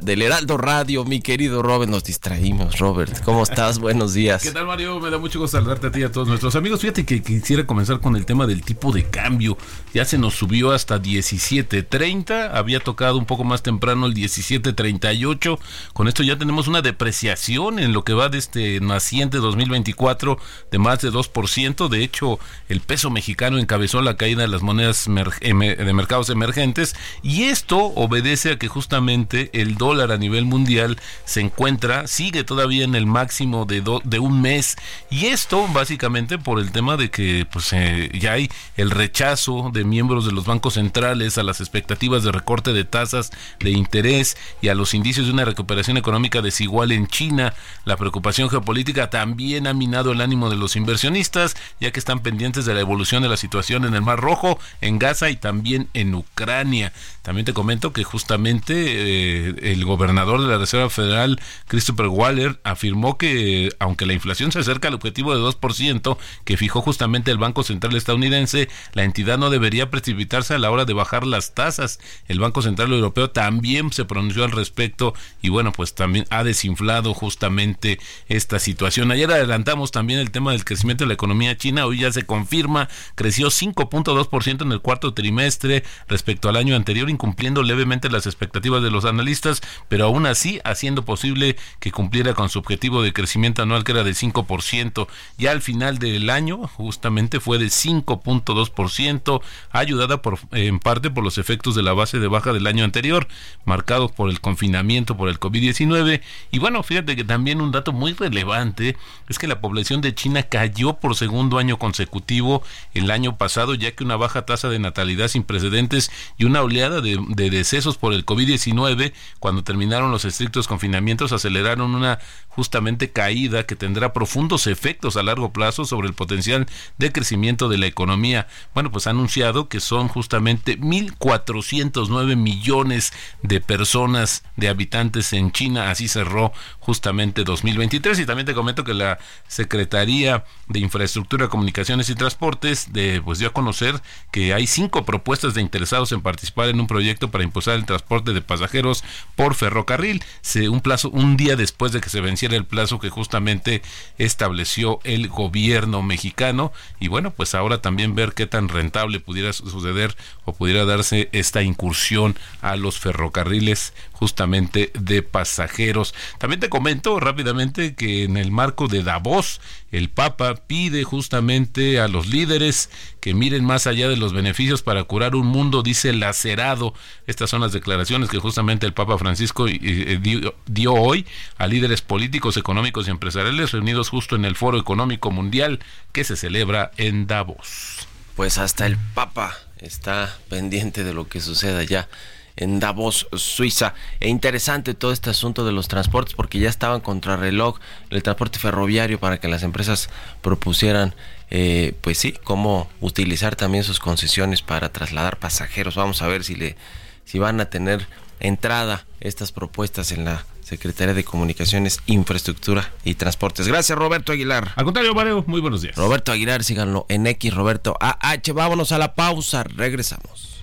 del 0.00 0.22
Heraldo 0.22 0.56
Radio. 0.56 1.04
Mi 1.04 1.20
querido 1.20 1.62
Robert, 1.62 1.90
nos 1.90 2.04
distraímos. 2.04 2.78
Robert, 2.78 3.22
¿cómo 3.24 3.42
estás? 3.42 3.78
Buenos 3.78 4.14
días. 4.14 4.42
¿Qué 4.42 4.52
tal, 4.52 4.66
Mario? 4.66 4.98
Me 5.00 5.10
da 5.10 5.18
mucho 5.18 5.38
gusto 5.38 5.58
saludarte 5.58 5.88
a 5.88 5.92
ti 5.92 6.00
y 6.00 6.04
a 6.04 6.12
todos 6.12 6.28
nuestros 6.28 6.56
amigos. 6.56 6.80
Fíjate 6.80 7.04
que 7.04 7.22
quisiera 7.22 7.66
comenzar 7.66 8.00
con 8.00 8.16
el 8.16 8.26
tema 8.26 8.46
del 8.46 8.62
tipo 8.62 8.92
de 8.92 9.04
cambio. 9.04 9.58
Ya 9.92 10.04
se 10.04 10.18
nos 10.18 10.34
subió 10.34 10.72
hasta 10.72 11.00
17.30. 11.00 12.50
Había 12.54 12.80
tocado 12.80 13.18
un 13.18 13.26
poco 13.26 13.44
más 13.44 13.62
temprano 13.62 14.06
el 14.06 14.14
17.38. 14.14 15.58
Con 15.92 16.08
esto 16.08 16.22
ya 16.22 16.38
tenemos 16.38 16.68
una 16.68 16.82
depreciación 16.82 17.78
en 17.78 17.92
lo 17.92 18.04
que 18.04 18.14
va 18.14 18.28
de 18.28 18.38
este 18.38 18.80
naciente 18.80 19.38
2024 19.38 20.38
de 20.70 20.78
más 20.78 21.00
de 21.00 21.10
2%. 21.10 21.88
De 21.88 22.02
hecho, 22.02 22.38
el 22.68 22.80
peso 22.80 23.10
mexicano 23.10 23.58
encabezó 23.58 24.00
la 24.00 24.16
caída 24.16 24.42
de 24.42 24.48
las 24.48 24.62
monedas 24.62 25.06
de 25.06 25.92
mercados 25.92 26.30
emergentes 26.32 26.94
y 27.22 27.44
esto 27.44 27.78
obedece 27.78 28.52
a 28.52 28.58
que 28.58 28.68
justamente 28.68 29.50
el 29.52 29.76
dólar 29.76 30.12
a 30.12 30.18
nivel 30.18 30.44
mundial 30.44 30.98
se 31.24 31.40
encuentra, 31.40 32.06
sigue 32.06 32.44
todavía 32.44 32.84
en 32.84 32.94
el 32.94 33.06
máximo 33.06 33.64
de, 33.64 33.82
de 34.04 34.18
un 34.18 34.40
mes 34.42 34.76
y 35.10 35.26
esto 35.26 35.68
básicamente 35.68 36.38
por 36.38 36.58
el 36.58 36.72
tema 36.72 36.96
de 36.96 37.10
que 37.10 37.46
pues 37.50 37.72
eh, 37.72 38.10
ya 38.18 38.32
hay 38.32 38.50
el 38.76 38.90
rechazo 38.90 39.70
de 39.72 39.84
miembros 39.84 40.26
de 40.26 40.32
los 40.32 40.44
bancos 40.44 40.74
centrales 40.74 41.38
a 41.38 41.42
las 41.42 41.60
expectativas 41.60 42.24
de 42.24 42.32
recorte 42.32 42.72
de 42.72 42.84
tasas 42.84 43.30
de 43.60 43.70
interés 43.70 44.36
y 44.60 44.68
a 44.68 44.74
los 44.74 44.94
indicios 44.94 45.26
de 45.26 45.32
una 45.32 45.44
recuperación 45.44 45.96
económica 45.96 46.42
desigual 46.42 46.92
en 46.92 47.06
China. 47.06 47.54
La 47.84 47.96
preocupación 47.96 48.48
geopolítica 48.48 49.10
también 49.10 49.66
ha 49.66 49.74
minado 49.74 50.12
el 50.12 50.20
ánimo 50.20 50.50
de 50.50 50.56
los 50.56 50.76
inversionistas, 50.76 51.56
ya 51.80 51.90
que 51.90 51.98
están 51.98 52.20
pendientes 52.20 52.64
de 52.64 52.74
la 52.74 52.80
evolución 52.80 53.22
de 53.22 53.28
la 53.28 53.36
situación 53.36 53.84
en 53.84 53.94
el 53.94 54.02
Mar 54.02 54.20
Rojo, 54.20 54.58
en 54.80 54.98
Gaza 54.98 55.30
y 55.30 55.36
también 55.36 55.88
en 55.94 56.14
Ucrania. 56.14 56.21
Ucrania. 56.22 56.92
También 57.22 57.44
te 57.44 57.52
comento 57.52 57.92
que 57.92 58.04
justamente 58.04 58.74
eh, 58.76 59.54
el 59.72 59.84
gobernador 59.84 60.40
de 60.40 60.48
la 60.48 60.58
Reserva 60.58 60.90
Federal, 60.90 61.40
Christopher 61.68 62.08
Waller, 62.08 62.60
afirmó 62.64 63.16
que 63.16 63.70
aunque 63.78 64.06
la 64.06 64.12
inflación 64.12 64.52
se 64.52 64.58
acerca 64.58 64.88
al 64.88 64.94
objetivo 64.94 65.34
de 65.34 65.40
2% 65.40 66.16
que 66.44 66.56
fijó 66.56 66.80
justamente 66.80 67.30
el 67.30 67.38
Banco 67.38 67.62
Central 67.62 67.96
estadounidense, 67.96 68.68
la 68.92 69.04
entidad 69.04 69.38
no 69.38 69.50
debería 69.50 69.90
precipitarse 69.90 70.54
a 70.54 70.58
la 70.58 70.70
hora 70.70 70.84
de 70.84 70.92
bajar 70.92 71.26
las 71.26 71.54
tasas. 71.54 72.00
El 72.28 72.40
Banco 72.40 72.62
Central 72.62 72.92
Europeo 72.92 73.30
también 73.30 73.92
se 73.92 74.04
pronunció 74.04 74.44
al 74.44 74.50
respecto 74.50 75.14
y 75.40 75.48
bueno, 75.48 75.72
pues 75.72 75.94
también 75.94 76.26
ha 76.30 76.44
desinflado 76.44 77.14
justamente 77.14 78.00
esta 78.28 78.58
situación. 78.58 79.10
Ayer 79.12 79.30
adelantamos 79.30 79.92
también 79.92 80.18
el 80.18 80.30
tema 80.30 80.52
del 80.52 80.64
crecimiento 80.64 81.04
de 81.04 81.08
la 81.08 81.14
economía 81.14 81.56
china, 81.56 81.86
hoy 81.86 82.00
ya 82.00 82.12
se 82.12 82.24
confirma, 82.24 82.88
creció 83.14 83.48
5.2% 83.48 84.62
en 84.62 84.72
el 84.72 84.80
cuarto 84.80 85.14
trimestre 85.14 85.84
respecto 86.08 86.48
al 86.48 86.56
año 86.56 86.74
anterior, 86.74 87.08
incumpliendo 87.12 87.62
levemente 87.62 88.10
las 88.10 88.26
expectativas 88.26 88.82
de 88.82 88.90
los 88.90 89.04
analistas, 89.04 89.62
pero 89.88 90.06
aún 90.06 90.26
así 90.26 90.60
haciendo 90.64 91.04
posible 91.04 91.56
que 91.78 91.92
cumpliera 91.92 92.34
con 92.34 92.48
su 92.48 92.58
objetivo 92.58 93.02
de 93.02 93.12
crecimiento 93.12 93.62
anual 93.62 93.84
que 93.84 93.92
era 93.92 94.02
de 94.02 94.12
5%. 94.12 95.06
Ya 95.38 95.52
al 95.52 95.62
final 95.62 95.98
del 95.98 96.28
año 96.30 96.66
justamente 96.66 97.40
fue 97.40 97.58
de 97.58 97.66
5.2%, 97.66 99.42
ayudada 99.70 100.22
por, 100.22 100.38
en 100.52 100.80
parte 100.80 101.10
por 101.10 101.22
los 101.22 101.38
efectos 101.38 101.74
de 101.74 101.82
la 101.82 101.92
base 101.92 102.18
de 102.18 102.28
baja 102.28 102.52
del 102.52 102.66
año 102.66 102.84
anterior, 102.84 103.28
marcados 103.64 104.10
por 104.10 104.30
el 104.30 104.40
confinamiento 104.40 105.16
por 105.16 105.28
el 105.28 105.38
COVID-19. 105.38 106.22
Y 106.50 106.58
bueno, 106.58 106.82
fíjate 106.82 107.16
que 107.16 107.24
también 107.24 107.60
un 107.60 107.72
dato 107.72 107.92
muy 107.92 108.14
relevante 108.14 108.96
es 109.28 109.38
que 109.38 109.46
la 109.46 109.60
población 109.60 110.00
de 110.00 110.14
China 110.14 110.42
cayó 110.42 110.94
por 110.94 111.14
segundo 111.14 111.58
año 111.58 111.78
consecutivo 111.78 112.62
el 112.94 113.10
año 113.10 113.36
pasado, 113.36 113.74
ya 113.74 113.92
que 113.92 114.04
una 114.04 114.16
baja 114.16 114.46
tasa 114.46 114.68
de 114.68 114.78
natalidad 114.78 115.28
sin 115.28 115.44
precedentes 115.44 116.10
y 116.38 116.44
una 116.44 116.62
oleada 116.62 117.00
de, 117.02 117.50
decesos 117.50 117.98
por 117.98 118.12
el 118.12 118.24
COVID-19 118.24 119.12
cuando 119.40 119.62
terminaron 119.62 120.10
los 120.10 120.24
estrictos 120.24 120.68
confinamientos 120.68 121.32
aceleraron 121.32 121.94
una 121.94 122.18
justamente 122.48 123.10
caída 123.10 123.66
que 123.66 123.76
tendrá 123.76 124.12
profundos 124.12 124.66
efectos 124.66 125.16
a 125.16 125.22
largo 125.22 125.52
plazo 125.52 125.84
sobre 125.84 126.08
el 126.08 126.14
potencial 126.14 126.66
de 126.98 127.12
crecimiento 127.12 127.68
de 127.68 127.78
la 127.78 127.86
economía. 127.86 128.46
Bueno, 128.74 128.90
pues 128.90 129.06
ha 129.06 129.10
anunciado 129.10 129.68
que 129.68 129.80
son 129.80 130.08
justamente 130.08 130.78
1.409 130.78 132.36
millones 132.36 133.12
de 133.42 133.60
personas, 133.60 134.44
de 134.56 134.68
habitantes 134.68 135.32
en 135.32 135.52
China, 135.52 135.90
así 135.90 136.08
cerró 136.08 136.52
justamente 136.80 137.44
2023 137.44 138.18
y 138.20 138.26
también 138.26 138.46
te 138.46 138.54
comento 138.54 138.84
que 138.84 138.94
la 138.94 139.18
Secretaría 139.48 140.44
de 140.68 140.80
Infraestructura, 140.80 141.48
Comunicaciones 141.48 142.10
y 142.10 142.14
Transportes 142.14 142.92
de, 142.92 143.20
pues 143.22 143.38
dio 143.38 143.48
a 143.48 143.52
conocer 143.52 144.00
que 144.30 144.54
hay 144.54 144.66
cinco 144.66 145.04
propuestas 145.04 145.54
de 145.54 145.60
interesados 145.60 146.12
en 146.12 146.20
participar 146.20 146.68
en 146.68 146.80
un 146.80 146.86
proyecto 146.92 147.30
para 147.30 147.44
impulsar 147.44 147.76
el 147.76 147.86
transporte 147.86 148.34
de 148.34 148.42
pasajeros 148.42 149.02
por 149.34 149.54
ferrocarril, 149.54 150.22
un 150.70 150.80
plazo 150.82 151.08
un 151.08 151.38
día 151.38 151.56
después 151.56 151.92
de 151.92 152.02
que 152.02 152.10
se 152.10 152.20
venciera 152.20 152.54
el 152.54 152.66
plazo 152.66 152.98
que 152.98 153.08
justamente 153.08 153.80
estableció 154.18 155.00
el 155.04 155.28
gobierno 155.28 156.02
mexicano. 156.02 156.70
Y 157.00 157.08
bueno, 157.08 157.30
pues 157.30 157.54
ahora 157.54 157.80
también 157.80 158.14
ver 158.14 158.34
qué 158.34 158.46
tan 158.46 158.68
rentable 158.68 159.20
pudiera 159.20 159.52
suceder 159.54 160.16
o 160.44 160.52
pudiera 160.52 160.84
darse 160.84 161.30
esta 161.32 161.62
incursión 161.62 162.36
a 162.60 162.76
los 162.76 162.98
ferrocarriles 162.98 163.94
justamente 164.22 164.92
de 164.94 165.20
pasajeros. 165.24 166.14
También 166.38 166.60
te 166.60 166.68
comento 166.68 167.18
rápidamente 167.18 167.96
que 167.96 168.22
en 168.22 168.36
el 168.36 168.52
marco 168.52 168.86
de 168.86 169.02
Davos, 169.02 169.60
el 169.90 170.10
Papa 170.10 170.54
pide 170.54 171.02
justamente 171.02 171.98
a 171.98 172.06
los 172.06 172.28
líderes 172.28 172.88
que 173.18 173.34
miren 173.34 173.64
más 173.64 173.88
allá 173.88 174.08
de 174.08 174.16
los 174.16 174.32
beneficios 174.32 174.82
para 174.82 175.02
curar 175.02 175.34
un 175.34 175.48
mundo, 175.48 175.82
dice 175.82 176.12
lacerado. 176.12 176.94
Estas 177.26 177.50
son 177.50 177.62
las 177.62 177.72
declaraciones 177.72 178.28
que 178.28 178.38
justamente 178.38 178.86
el 178.86 178.92
Papa 178.92 179.18
Francisco 179.18 179.66
eh, 179.66 180.20
dio, 180.66 180.94
hoy 180.94 181.26
a 181.58 181.66
líderes 181.66 182.00
políticos, 182.00 182.56
económicos 182.56 183.08
y 183.08 183.10
empresariales 183.10 183.72
reunidos 183.72 184.08
justo 184.08 184.36
en 184.36 184.44
el 184.44 184.54
Foro 184.54 184.78
Económico 184.78 185.32
Mundial 185.32 185.80
que 186.12 186.22
se 186.22 186.36
celebra 186.36 186.92
en 186.96 187.26
Davos. 187.26 188.06
Pues 188.36 188.58
hasta 188.58 188.86
el 188.86 188.96
Papa 189.14 189.58
está 189.78 190.38
pendiente 190.48 191.02
de 191.02 191.12
lo 191.12 191.26
que 191.26 191.40
suceda 191.40 191.80
allá 191.80 192.08
en 192.56 192.80
Davos, 192.80 193.28
Suiza. 193.32 193.94
E 194.20 194.28
interesante 194.28 194.94
todo 194.94 195.12
este 195.12 195.30
asunto 195.30 195.64
de 195.64 195.72
los 195.72 195.88
transportes 195.88 196.34
porque 196.34 196.58
ya 196.58 196.68
estaban 196.68 197.00
contrarreloj 197.00 197.78
el 198.10 198.22
transporte 198.22 198.58
ferroviario 198.58 199.18
para 199.18 199.38
que 199.38 199.48
las 199.48 199.62
empresas 199.62 200.10
propusieran, 200.40 201.14
eh, 201.50 201.94
pues 202.00 202.18
sí, 202.18 202.34
cómo 202.44 202.88
utilizar 203.00 203.56
también 203.56 203.84
sus 203.84 203.98
concesiones 203.98 204.62
para 204.62 204.92
trasladar 204.92 205.38
pasajeros. 205.38 205.96
Vamos 205.96 206.22
a 206.22 206.28
ver 206.28 206.44
si 206.44 206.54
le, 206.54 206.76
si 207.24 207.38
van 207.38 207.60
a 207.60 207.66
tener 207.66 208.06
entrada 208.40 209.06
estas 209.20 209.52
propuestas 209.52 210.12
en 210.12 210.24
la 210.24 210.44
Secretaría 210.62 211.12
de 211.12 211.24
Comunicaciones, 211.24 212.00
Infraestructura 212.06 212.92
y 213.04 213.14
Transportes. 213.14 213.68
Gracias, 213.68 213.98
Roberto 213.98 214.32
Aguilar. 214.32 214.72
Al 214.76 214.84
contrario, 214.84 215.14
Mario, 215.14 215.44
muy 215.46 215.60
buenos 215.60 215.82
días. 215.82 215.96
Roberto 215.96 216.32
Aguilar, 216.32 216.64
síganlo 216.64 217.04
en 217.08 217.26
X, 217.26 217.52
Roberto 217.52 217.96
AH. 218.00 218.52
Vámonos 218.54 218.92
a 218.92 218.98
la 218.98 219.14
pausa, 219.14 219.64
regresamos. 219.64 220.62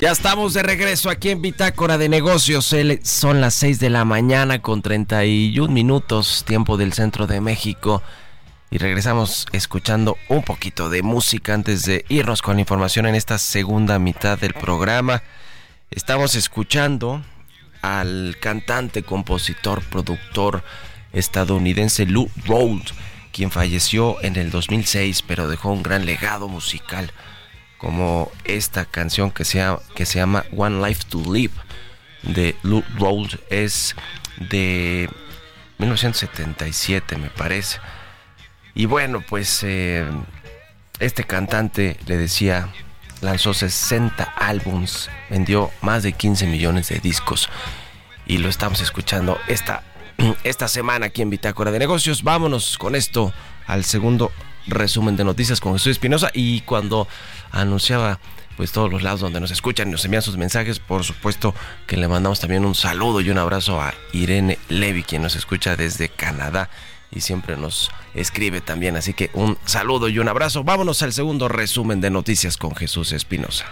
Ya 0.00 0.12
estamos 0.12 0.54
de 0.54 0.62
regreso 0.62 1.10
aquí 1.10 1.30
en 1.30 1.42
Bitácora 1.42 1.98
de 1.98 2.08
Negocios. 2.08 2.72
Son 3.02 3.40
las 3.40 3.54
6 3.54 3.80
de 3.80 3.90
la 3.90 4.04
mañana 4.04 4.62
con 4.62 4.80
31 4.80 5.74
minutos, 5.74 6.44
tiempo 6.46 6.76
del 6.76 6.92
centro 6.92 7.26
de 7.26 7.40
México. 7.40 8.00
Y 8.70 8.78
regresamos 8.78 9.46
escuchando 9.50 10.16
un 10.28 10.44
poquito 10.44 10.88
de 10.88 11.02
música 11.02 11.52
antes 11.52 11.84
de 11.84 12.04
irnos 12.08 12.42
con 12.42 12.54
la 12.54 12.60
información 12.60 13.06
en 13.06 13.16
esta 13.16 13.38
segunda 13.38 13.98
mitad 13.98 14.38
del 14.38 14.54
programa. 14.54 15.24
Estamos 15.90 16.36
escuchando 16.36 17.24
al 17.82 18.36
cantante, 18.40 19.02
compositor, 19.02 19.82
productor 19.82 20.62
estadounidense 21.12 22.06
Lou 22.06 22.30
Rawls, 22.46 22.94
quien 23.32 23.50
falleció 23.50 24.22
en 24.22 24.36
el 24.36 24.52
2006, 24.52 25.22
pero 25.22 25.48
dejó 25.48 25.72
un 25.72 25.82
gran 25.82 26.06
legado 26.06 26.46
musical 26.46 27.12
como 27.78 28.30
esta 28.44 28.84
canción 28.84 29.30
que 29.30 29.44
se, 29.44 29.58
llama, 29.58 29.80
que 29.94 30.04
se 30.04 30.18
llama 30.18 30.44
One 30.56 30.86
Life 30.86 31.04
to 31.08 31.22
Live 31.32 31.54
de 32.22 32.56
Lou 32.62 32.84
Rawls. 32.98 33.38
Es 33.48 33.96
de 34.50 35.08
1977 35.78 37.16
me 37.16 37.30
parece. 37.30 37.78
Y 38.74 38.86
bueno 38.86 39.22
pues 39.26 39.62
eh, 39.62 40.06
este 40.98 41.24
cantante 41.24 41.96
le 42.06 42.16
decía 42.16 42.68
lanzó 43.20 43.54
60 43.54 44.24
álbums 44.36 45.10
vendió 45.30 45.70
más 45.80 46.02
de 46.02 46.12
15 46.12 46.46
millones 46.46 46.88
de 46.88 46.98
discos. 46.98 47.48
Y 48.26 48.38
lo 48.38 48.48
estamos 48.48 48.80
escuchando 48.80 49.38
esta, 49.48 49.82
esta 50.44 50.68
semana 50.68 51.06
aquí 51.06 51.22
en 51.22 51.30
Bitácora 51.30 51.70
de 51.70 51.78
Negocios. 51.78 52.22
Vámonos 52.22 52.76
con 52.78 52.94
esto 52.94 53.32
al 53.66 53.84
segundo 53.84 54.30
resumen 54.68 55.16
de 55.16 55.24
noticias 55.24 55.60
con 55.60 55.72
Jesús 55.74 55.92
Espinosa 55.92 56.30
y 56.32 56.60
cuando 56.62 57.08
anunciaba 57.50 58.20
pues 58.56 58.72
todos 58.72 58.90
los 58.90 59.02
lados 59.02 59.20
donde 59.20 59.38
nos 59.40 59.52
escuchan 59.52 59.88
y 59.88 59.92
nos 59.92 60.04
envían 60.04 60.22
sus 60.22 60.36
mensajes, 60.36 60.80
por 60.80 61.04
supuesto 61.04 61.54
que 61.86 61.96
le 61.96 62.08
mandamos 62.08 62.40
también 62.40 62.64
un 62.64 62.74
saludo 62.74 63.20
y 63.20 63.30
un 63.30 63.38
abrazo 63.38 63.80
a 63.80 63.94
Irene 64.12 64.58
Levy, 64.68 65.04
quien 65.04 65.22
nos 65.22 65.36
escucha 65.36 65.76
desde 65.76 66.08
Canadá 66.08 66.68
y 67.12 67.20
siempre 67.20 67.56
nos 67.56 67.90
escribe 68.14 68.60
también, 68.60 68.96
así 68.96 69.14
que 69.14 69.30
un 69.32 69.56
saludo 69.64 70.08
y 70.08 70.18
un 70.18 70.28
abrazo. 70.28 70.64
Vámonos 70.64 71.02
al 71.02 71.12
segundo 71.12 71.48
resumen 71.48 72.00
de 72.00 72.10
noticias 72.10 72.56
con 72.56 72.74
Jesús 72.74 73.12
Espinosa. 73.12 73.66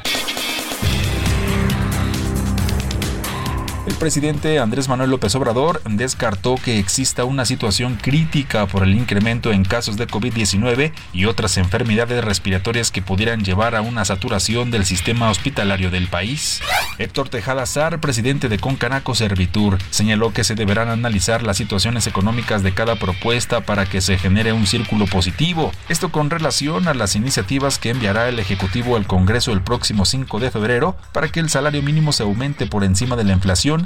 Presidente 3.96 4.58
Andrés 4.58 4.88
Manuel 4.88 5.10
López 5.10 5.34
Obrador 5.34 5.82
descartó 5.88 6.56
que 6.56 6.78
exista 6.78 7.24
una 7.24 7.44
situación 7.44 7.96
crítica 8.00 8.66
por 8.66 8.82
el 8.82 8.94
incremento 8.94 9.52
en 9.52 9.64
casos 9.64 9.96
de 9.96 10.06
COVID-19 10.06 10.92
y 11.12 11.24
otras 11.24 11.56
enfermedades 11.56 12.24
respiratorias 12.24 12.90
que 12.90 13.02
pudieran 13.02 13.44
llevar 13.44 13.74
a 13.74 13.80
una 13.80 14.04
saturación 14.04 14.70
del 14.70 14.84
sistema 14.84 15.30
hospitalario 15.30 15.90
del 15.90 16.08
país. 16.08 16.60
Héctor 16.98 17.28
Tejada 17.28 17.66
Sar, 17.66 18.00
presidente 18.00 18.48
de 18.48 18.58
Concanaco 18.58 19.14
Servitur, 19.14 19.78
señaló 19.90 20.32
que 20.32 20.44
se 20.44 20.54
deberán 20.54 20.88
analizar 20.88 21.42
las 21.42 21.56
situaciones 21.56 22.06
económicas 22.06 22.62
de 22.62 22.72
cada 22.72 22.96
propuesta 22.96 23.60
para 23.62 23.86
que 23.86 24.00
se 24.00 24.18
genere 24.18 24.52
un 24.52 24.66
círculo 24.66 25.06
positivo. 25.06 25.72
Esto 25.88 26.10
con 26.10 26.30
relación 26.30 26.88
a 26.88 26.94
las 26.94 27.16
iniciativas 27.16 27.78
que 27.78 27.90
enviará 27.90 28.28
el 28.28 28.38
Ejecutivo 28.38 28.96
al 28.96 29.06
Congreso 29.06 29.52
el 29.52 29.62
próximo 29.62 30.04
5 30.04 30.40
de 30.40 30.50
febrero 30.50 30.96
para 31.12 31.28
que 31.28 31.40
el 31.40 31.50
salario 31.50 31.82
mínimo 31.82 32.12
se 32.12 32.22
aumente 32.22 32.66
por 32.66 32.84
encima 32.84 33.16
de 33.16 33.24
la 33.24 33.32
inflación 33.32 33.85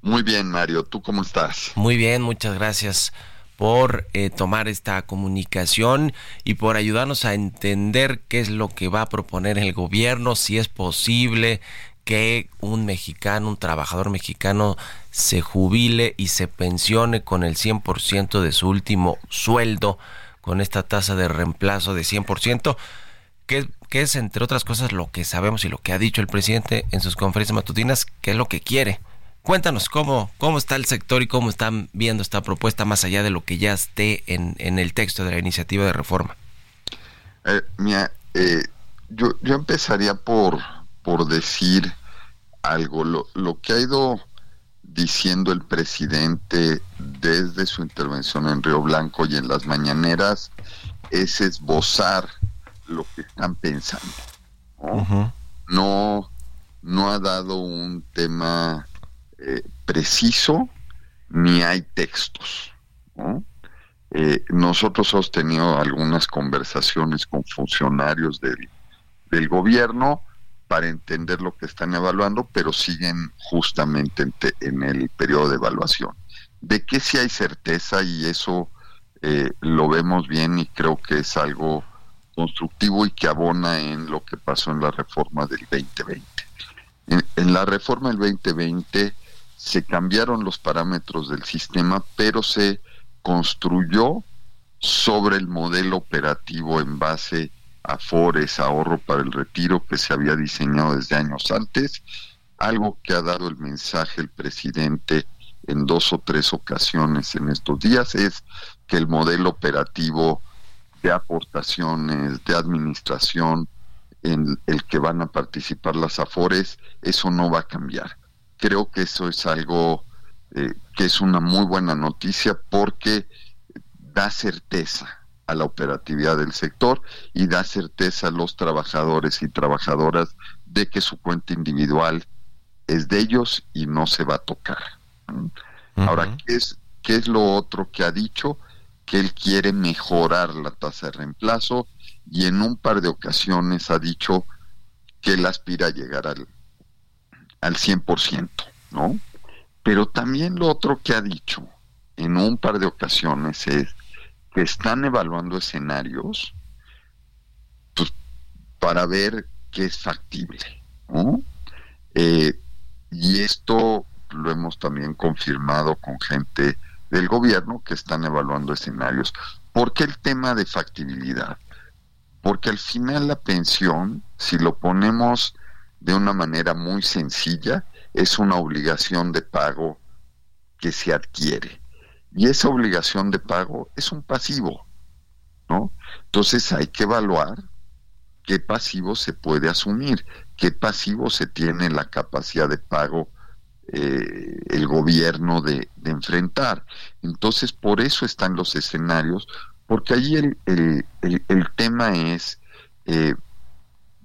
Muy 0.01 0.23
bien, 0.23 0.47
Mario. 0.47 0.83
¿Tú 0.83 1.01
cómo 1.01 1.21
estás? 1.21 1.71
Muy 1.75 1.97
bien, 1.97 2.21
muchas 2.21 2.53
gracias 2.55 3.13
por 3.55 4.07
eh, 4.13 4.29
tomar 4.29 4.67
esta 4.67 5.01
comunicación 5.01 6.13
y 6.43 6.53
por 6.53 6.77
ayudarnos 6.77 7.25
a 7.25 7.33
entender 7.33 8.21
qué 8.27 8.39
es 8.39 8.49
lo 8.49 8.69
que 8.69 8.87
va 8.87 9.01
a 9.01 9.09
proponer 9.09 9.57
el 9.57 9.73
gobierno, 9.73 10.35
si 10.35 10.59
es 10.59 10.67
posible 10.67 11.59
que 12.07 12.49
un 12.61 12.85
mexicano, 12.85 13.49
un 13.49 13.57
trabajador 13.57 14.09
mexicano 14.09 14.77
se 15.11 15.41
jubile 15.41 16.15
y 16.15 16.29
se 16.29 16.47
pensione 16.47 17.21
con 17.21 17.43
el 17.43 17.57
100% 17.57 18.39
de 18.39 18.53
su 18.53 18.69
último 18.69 19.17
sueldo 19.29 19.99
con 20.39 20.61
esta 20.61 20.83
tasa 20.83 21.17
de 21.17 21.27
reemplazo 21.27 21.93
de 21.93 22.03
100%, 22.03 22.77
que, 23.45 23.67
que 23.89 24.01
es 24.03 24.15
entre 24.15 24.41
otras 24.41 24.63
cosas 24.63 24.93
lo 24.93 25.11
que 25.11 25.25
sabemos 25.25 25.65
y 25.65 25.67
lo 25.67 25.79
que 25.79 25.91
ha 25.91 25.99
dicho 25.99 26.21
el 26.21 26.27
presidente 26.27 26.85
en 26.91 27.01
sus 27.01 27.17
conferencias 27.17 27.53
matutinas, 27.53 28.05
que 28.21 28.31
es 28.31 28.37
lo 28.37 28.45
que 28.45 28.61
quiere, 28.61 29.01
Cuéntanos 29.41 29.87
cómo, 29.87 30.29
cómo 30.37 30.57
está 30.57 30.75
el 30.75 30.83
sector 30.83 31.21
y 31.21 31.27
cómo 31.27 31.49
están 31.49 31.87
viendo 31.93 32.21
esta 32.21 32.41
propuesta 32.41 32.83
más 32.83 33.05
allá 33.05 33.23
de 33.23 33.29
lo 33.29 33.45
que 33.45 33.57
ya 33.57 33.71
esté 33.71 34.23
en, 34.27 34.77
el 34.77 34.93
texto 34.93 35.23
de 35.23 35.31
la 35.31 35.39
iniciativa 35.39 35.85
de 35.85 35.93
reforma. 35.93 36.35
Eh, 37.45 37.61
mira, 37.77 38.11
eh, 38.33 38.63
yo, 39.07 39.35
yo 39.41 39.55
empezaría 39.55 40.15
por, 40.15 40.59
por 41.01 41.27
decir 41.27 41.93
algo. 42.69 43.03
Lo, 43.03 43.27
lo 43.33 43.59
que 43.59 43.73
ha 43.73 43.79
ido 43.79 44.19
diciendo 44.97 45.51
el 45.51 45.61
presidente 45.61 46.81
desde 46.97 47.65
su 47.65 47.81
intervención 47.83 48.47
en 48.47 48.63
Río 48.63 48.81
Blanco 48.81 49.25
y 49.25 49.35
en 49.35 49.47
las 49.47 49.65
mañaneras 49.67 50.51
es 51.11 51.41
esbozar 51.41 52.27
lo 52.87 53.05
que 53.15 53.21
están 53.21 53.55
pensando. 53.55 54.07
No, 55.67 56.29
no, 56.81 57.11
ha 57.11 57.19
dado 57.19 57.57
un 57.57 58.03
tema 58.13 58.87
eh, 59.37 59.61
preciso 59.85 60.69
ni 61.29 61.61
hay 61.61 61.81
textos. 61.81 62.71
Eh, 64.11 64.43
nosotros 64.49 65.13
hemos 65.13 65.31
tenido 65.31 65.79
algunas 65.79 66.27
conversaciones 66.27 67.27
con 67.27 67.43
funcionarios 67.43 68.39
del, 68.39 68.69
del 69.29 69.49
gobierno 69.49 70.21
para 70.67 70.87
entender 70.87 71.41
lo 71.41 71.55
que 71.55 71.65
están 71.65 71.93
evaluando, 71.93 72.49
pero 72.51 72.73
siguen 72.73 73.31
justamente 73.37 74.31
en, 74.59 74.83
el 74.83 75.09
periodo 75.09 75.49
de 75.49 75.55
evaluación. 75.55 76.11
De 76.61 76.85
que 76.85 76.99
si 76.99 77.17
hay 77.17 77.29
certeza 77.29 78.03
y 78.03 78.25
eso 78.25 78.69
eh, 79.21 79.51
lo 79.61 79.87
vemos 79.87 80.27
bien 80.27 80.59
y 80.59 80.65
creo 80.67 80.97
que 80.97 81.19
es 81.19 81.37
algo 81.37 81.83
constructivo 82.35 83.05
y 83.05 83.11
que 83.11 83.27
abona 83.27 83.79
en 83.79 84.09
lo 84.11 84.23
que 84.23 84.37
pasó 84.37 84.71
en 84.71 84.81
la 84.81 84.91
reforma 84.91 85.45
del 85.45 85.61
2020. 85.71 86.23
En, 87.07 87.25
en 87.35 87.53
la 87.53 87.65
reforma 87.65 88.09
del 88.09 88.19
2020 88.19 89.13
se 89.55 89.83
cambiaron 89.83 90.43
los 90.43 90.59
parámetros 90.59 91.29
del 91.29 91.43
sistema, 91.43 92.03
pero 92.15 92.43
se 92.43 92.81
construyó 93.21 94.23
sobre 94.79 95.37
el 95.37 95.47
modelo 95.47 95.97
operativo 95.97 96.79
en 96.79 96.99
base 96.99 97.51
Afores, 97.87 98.59
ahorro 98.59 98.97
para 98.97 99.21
el 99.21 99.31
retiro 99.31 99.85
que 99.85 99.97
se 99.97 100.13
había 100.13 100.35
diseñado 100.35 100.95
desde 100.95 101.15
años 101.15 101.49
antes, 101.51 102.03
algo 102.57 102.97
que 103.01 103.13
ha 103.13 103.21
dado 103.21 103.47
el 103.47 103.55
mensaje 103.57 104.21
el 104.21 104.29
presidente 104.29 105.25
en 105.67 105.85
dos 105.85 106.11
o 106.11 106.19
tres 106.19 106.53
ocasiones 106.53 107.35
en 107.35 107.49
estos 107.49 107.79
días 107.79 108.13
es 108.15 108.43
que 108.87 108.97
el 108.97 109.07
modelo 109.07 109.49
operativo 109.49 110.41
de 111.01 111.11
aportaciones, 111.11 112.43
de 112.43 112.55
administración, 112.55 113.67
en 114.23 114.59
el 114.65 114.83
que 114.83 114.99
van 114.99 115.21
a 115.21 115.27
participar 115.27 115.95
las 115.95 116.19
AFORES, 116.19 116.79
eso 117.01 117.31
no 117.31 117.49
va 117.49 117.59
a 117.59 117.67
cambiar. 117.67 118.17
Creo 118.57 118.89
que 118.91 119.03
eso 119.03 119.29
es 119.29 119.45
algo 119.45 120.03
eh, 120.55 120.73
que 120.95 121.05
es 121.05 121.21
una 121.21 121.39
muy 121.39 121.65
buena 121.65 121.95
noticia 121.95 122.59
porque 122.69 123.27
da 124.13 124.29
certeza 124.29 125.16
a 125.47 125.55
la 125.55 125.63
operatividad 125.63 126.37
del 126.37 126.51
sector 126.51 127.01
y 127.33 127.47
da 127.47 127.63
certeza 127.63 128.27
a 128.27 128.31
los 128.31 128.55
trabajadores 128.55 129.41
y 129.41 129.47
trabajadoras 129.47 130.35
de 130.65 130.89
que 130.89 131.01
su 131.01 131.17
cuenta 131.17 131.53
individual 131.53 132.25
es 132.85 133.07
de 133.07 133.19
ellos 133.19 133.65
y 133.73 133.85
no 133.85 134.07
se 134.07 134.23
va 134.23 134.35
a 134.35 134.39
tocar. 134.39 134.77
Ahora, 135.95 136.37
¿qué 136.45 136.55
es, 136.55 136.77
¿qué 137.01 137.15
es 137.15 137.27
lo 137.27 137.43
otro 137.55 137.89
que 137.91 138.03
ha 138.03 138.11
dicho? 138.11 138.57
Que 139.05 139.19
él 139.19 139.33
quiere 139.33 139.73
mejorar 139.73 140.53
la 140.53 140.71
tasa 140.71 141.07
de 141.07 141.13
reemplazo 141.13 141.87
y 142.29 142.45
en 142.45 142.61
un 142.61 142.77
par 142.77 143.01
de 143.01 143.07
ocasiones 143.07 143.89
ha 143.89 143.99
dicho 143.99 144.45
que 145.21 145.33
él 145.33 145.45
aspira 145.45 145.87
a 145.87 145.91
llegar 145.91 146.27
al, 146.27 146.47
al 147.61 147.75
100%, 147.75 148.49
¿no? 148.91 149.19
Pero 149.81 150.07
también 150.07 150.55
lo 150.55 150.67
otro 150.67 150.99
que 151.01 151.13
ha 151.15 151.21
dicho 151.21 151.67
en 152.17 152.35
un 152.35 152.57
par 152.57 152.79
de 152.79 152.85
ocasiones 152.85 153.65
es 153.67 153.95
están 154.61 155.05
evaluando 155.05 155.57
escenarios 155.57 156.53
pues, 157.93 158.13
para 158.79 159.05
ver 159.05 159.47
qué 159.71 159.85
es 159.85 159.99
factible. 159.99 160.59
Eh, 162.13 162.59
y 163.11 163.41
esto 163.41 164.05
lo 164.31 164.51
hemos 164.51 164.79
también 164.79 165.13
confirmado 165.13 165.95
con 165.95 166.19
gente 166.19 166.77
del 167.09 167.27
gobierno 167.27 167.81
que 167.85 167.93
están 167.93 168.25
evaluando 168.25 168.73
escenarios. 168.73 169.33
¿Por 169.71 169.93
qué 169.93 170.03
el 170.03 170.17
tema 170.17 170.55
de 170.55 170.65
factibilidad? 170.65 171.57
Porque 172.41 172.69
al 172.69 172.77
final 172.77 173.27
la 173.27 173.39
pensión, 173.39 174.23
si 174.37 174.57
lo 174.57 174.77
ponemos 174.77 175.55
de 175.99 176.13
una 176.13 176.33
manera 176.33 176.73
muy 176.73 177.01
sencilla, 177.01 177.85
es 178.13 178.39
una 178.39 178.55
obligación 178.55 179.31
de 179.31 179.41
pago 179.41 179.99
que 180.79 180.91
se 180.91 181.13
adquiere 181.13 181.79
y 182.35 182.47
esa 182.47 182.69
obligación 182.69 183.31
de 183.31 183.39
pago 183.39 183.89
es 183.95 184.11
un 184.11 184.21
pasivo, 184.21 184.85
¿no? 185.69 185.91
Entonces 186.25 186.71
hay 186.71 186.87
que 186.87 187.03
evaluar 187.03 187.63
qué 188.43 188.59
pasivo 188.59 189.15
se 189.15 189.33
puede 189.33 189.69
asumir, 189.69 190.25
qué 190.55 190.71
pasivo 190.71 191.29
se 191.29 191.47
tiene 191.47 191.89
la 191.89 192.05
capacidad 192.05 192.69
de 192.69 192.77
pago 192.77 193.29
eh, 193.89 194.59
el 194.67 194.85
gobierno 194.85 195.61
de, 195.61 195.89
enfrentar. 196.03 196.85
Entonces, 197.21 197.71
por 197.71 198.01
eso 198.01 198.25
están 198.25 198.55
los 198.55 198.75
escenarios, 198.75 199.47
porque 199.85 200.13
allí 200.13 200.35
el, 200.35 200.57
el, 201.21 201.69
tema 201.75 202.13
es, 202.15 202.59
eh, 203.05 203.35